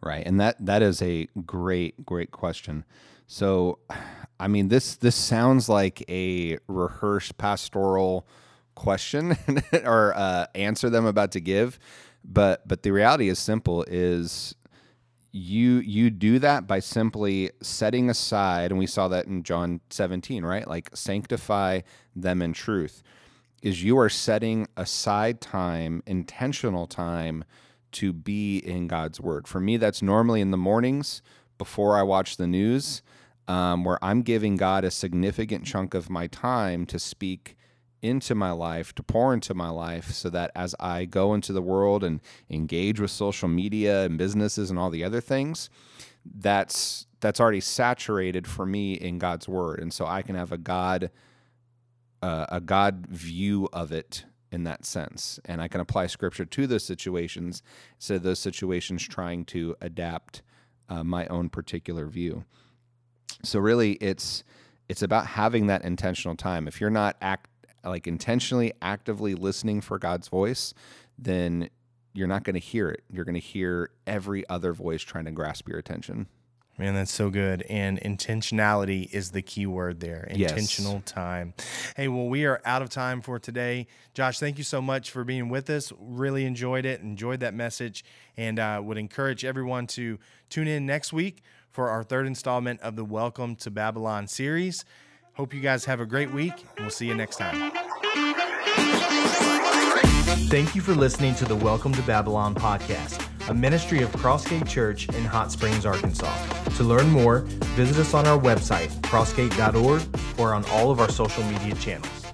Right, 0.00 0.24
and 0.24 0.38
that 0.38 0.64
that 0.64 0.82
is 0.82 1.02
a 1.02 1.26
great 1.44 2.06
great 2.06 2.30
question. 2.30 2.84
So, 3.26 3.80
I 4.38 4.46
mean 4.46 4.68
this 4.68 4.94
this 4.94 5.16
sounds 5.16 5.68
like 5.68 6.04
a 6.08 6.58
rehearsed 6.68 7.38
pastoral 7.38 8.24
question 8.76 9.36
or 9.84 10.12
uh, 10.16 10.46
answer 10.54 10.88
that 10.88 10.96
I'm 10.96 11.06
about 11.06 11.32
to 11.32 11.40
give, 11.40 11.80
but 12.24 12.66
but 12.68 12.84
the 12.84 12.92
reality 12.92 13.28
is 13.28 13.40
simple: 13.40 13.82
is 13.88 14.54
you 15.32 15.78
you 15.78 16.10
do 16.10 16.38
that 16.38 16.68
by 16.68 16.78
simply 16.78 17.50
setting 17.62 18.08
aside, 18.10 18.70
and 18.70 18.78
we 18.78 18.86
saw 18.86 19.08
that 19.08 19.26
in 19.26 19.42
John 19.42 19.80
17, 19.90 20.44
right? 20.44 20.68
Like 20.68 20.90
sanctify 20.94 21.80
them 22.14 22.42
in 22.42 22.52
truth 22.52 23.02
is 23.62 23.82
you 23.82 23.98
are 23.98 24.08
setting 24.08 24.68
aside 24.76 25.40
time, 25.40 26.02
intentional 26.06 26.86
time 26.86 27.44
to 27.92 28.12
be 28.12 28.58
in 28.58 28.86
God's 28.86 29.20
word. 29.20 29.48
For 29.48 29.60
me, 29.60 29.76
that's 29.76 30.02
normally 30.02 30.40
in 30.40 30.50
the 30.50 30.56
mornings 30.56 31.22
before 31.58 31.96
I 31.96 32.02
watch 32.02 32.36
the 32.36 32.46
news, 32.46 33.02
um, 33.48 33.84
where 33.84 33.98
I'm 34.04 34.22
giving 34.22 34.56
God 34.56 34.84
a 34.84 34.90
significant 34.90 35.64
chunk 35.64 35.94
of 35.94 36.10
my 36.10 36.26
time 36.26 36.84
to 36.86 36.98
speak 36.98 37.56
into 38.02 38.34
my 38.34 38.50
life, 38.50 38.94
to 38.94 39.02
pour 39.02 39.32
into 39.32 39.54
my 39.54 39.70
life, 39.70 40.10
so 40.10 40.28
that 40.30 40.50
as 40.54 40.74
I 40.78 41.06
go 41.06 41.32
into 41.32 41.52
the 41.52 41.62
world 41.62 42.04
and 42.04 42.20
engage 42.50 43.00
with 43.00 43.10
social 43.10 43.48
media 43.48 44.04
and 44.04 44.18
businesses 44.18 44.70
and 44.70 44.78
all 44.78 44.90
the 44.90 45.04
other 45.04 45.20
things, 45.20 45.70
that's 46.24 47.06
that's 47.20 47.40
already 47.40 47.60
saturated 47.60 48.46
for 48.46 48.66
me 48.66 48.94
in 48.94 49.18
God's 49.18 49.48
word, 49.48 49.80
and 49.80 49.92
so 49.92 50.04
I 50.06 50.22
can 50.22 50.34
have 50.34 50.52
a 50.52 50.58
God 50.58 51.10
uh, 52.26 52.44
a 52.48 52.60
God 52.60 53.06
view 53.06 53.68
of 53.72 53.92
it 53.92 54.24
in 54.50 54.64
that 54.64 54.84
sense. 54.84 55.38
And 55.44 55.62
I 55.62 55.68
can 55.68 55.80
apply 55.80 56.08
scripture 56.08 56.44
to 56.44 56.66
those 56.66 56.84
situations 56.84 57.62
instead 57.94 58.16
of 58.16 58.22
those 58.24 58.40
situations 58.40 59.06
trying 59.06 59.44
to 59.46 59.76
adapt 59.80 60.42
uh, 60.88 61.04
my 61.04 61.28
own 61.28 61.48
particular 61.50 62.06
view. 62.06 62.44
So 63.44 63.60
really 63.60 63.92
it's 63.92 64.42
it's 64.88 65.02
about 65.02 65.26
having 65.26 65.68
that 65.68 65.84
intentional 65.84 66.36
time. 66.36 66.66
If 66.66 66.80
you're 66.80 66.90
not 66.90 67.16
act 67.20 67.48
like 67.84 68.08
intentionally 68.08 68.72
actively 68.82 69.36
listening 69.36 69.80
for 69.80 69.96
God's 69.96 70.26
voice, 70.26 70.74
then 71.16 71.70
you're 72.12 72.26
not 72.26 72.42
going 72.42 72.54
to 72.54 72.60
hear 72.60 72.88
it. 72.88 73.04
You're 73.08 73.24
going 73.24 73.34
to 73.34 73.40
hear 73.40 73.90
every 74.04 74.48
other 74.48 74.72
voice 74.72 75.02
trying 75.02 75.26
to 75.26 75.30
grasp 75.30 75.68
your 75.68 75.78
attention. 75.78 76.26
Man, 76.78 76.94
that's 76.94 77.12
so 77.12 77.30
good. 77.30 77.62
And 77.62 77.98
intentionality 78.00 79.10
is 79.12 79.30
the 79.30 79.40
key 79.40 79.66
word 79.66 80.00
there. 80.00 80.28
Yes. 80.34 80.50
Intentional 80.50 81.00
time. 81.00 81.54
Hey, 81.96 82.08
well, 82.08 82.26
we 82.26 82.44
are 82.44 82.60
out 82.64 82.82
of 82.82 82.90
time 82.90 83.22
for 83.22 83.38
today. 83.38 83.86
Josh, 84.12 84.38
thank 84.38 84.58
you 84.58 84.64
so 84.64 84.82
much 84.82 85.10
for 85.10 85.24
being 85.24 85.48
with 85.48 85.70
us. 85.70 85.92
Really 85.98 86.44
enjoyed 86.44 86.84
it, 86.84 87.00
enjoyed 87.00 87.40
that 87.40 87.54
message, 87.54 88.04
and 88.36 88.58
uh, 88.58 88.80
would 88.84 88.98
encourage 88.98 89.44
everyone 89.44 89.86
to 89.88 90.18
tune 90.50 90.68
in 90.68 90.84
next 90.84 91.12
week 91.14 91.42
for 91.70 91.88
our 91.88 92.02
third 92.02 92.26
installment 92.26 92.80
of 92.80 92.94
the 92.94 93.04
Welcome 93.04 93.56
to 93.56 93.70
Babylon 93.70 94.26
series. 94.26 94.84
Hope 95.34 95.54
you 95.54 95.60
guys 95.60 95.86
have 95.86 96.00
a 96.00 96.06
great 96.06 96.30
week, 96.30 96.54
and 96.76 96.80
we'll 96.80 96.90
see 96.90 97.06
you 97.06 97.14
next 97.14 97.36
time. 97.36 97.70
Thank 100.48 100.74
you 100.74 100.82
for 100.82 100.94
listening 100.94 101.34
to 101.36 101.44
the 101.46 101.56
Welcome 101.56 101.92
to 101.94 102.02
Babylon 102.02 102.54
podcast 102.54 103.26
a 103.48 103.54
ministry 103.54 104.02
of 104.02 104.10
Crossgate 104.12 104.68
Church 104.68 105.08
in 105.10 105.24
Hot 105.24 105.52
Springs, 105.52 105.86
Arkansas. 105.86 106.34
To 106.76 106.84
learn 106.84 107.08
more, 107.08 107.38
visit 107.74 107.98
us 107.98 108.12
on 108.12 108.26
our 108.26 108.38
website, 108.38 108.90
crossgate.org, 109.00 110.02
or 110.38 110.52
on 110.52 110.62
all 110.66 110.90
of 110.90 111.00
our 111.00 111.08
social 111.08 111.42
media 111.44 111.74
channels. 111.76 112.25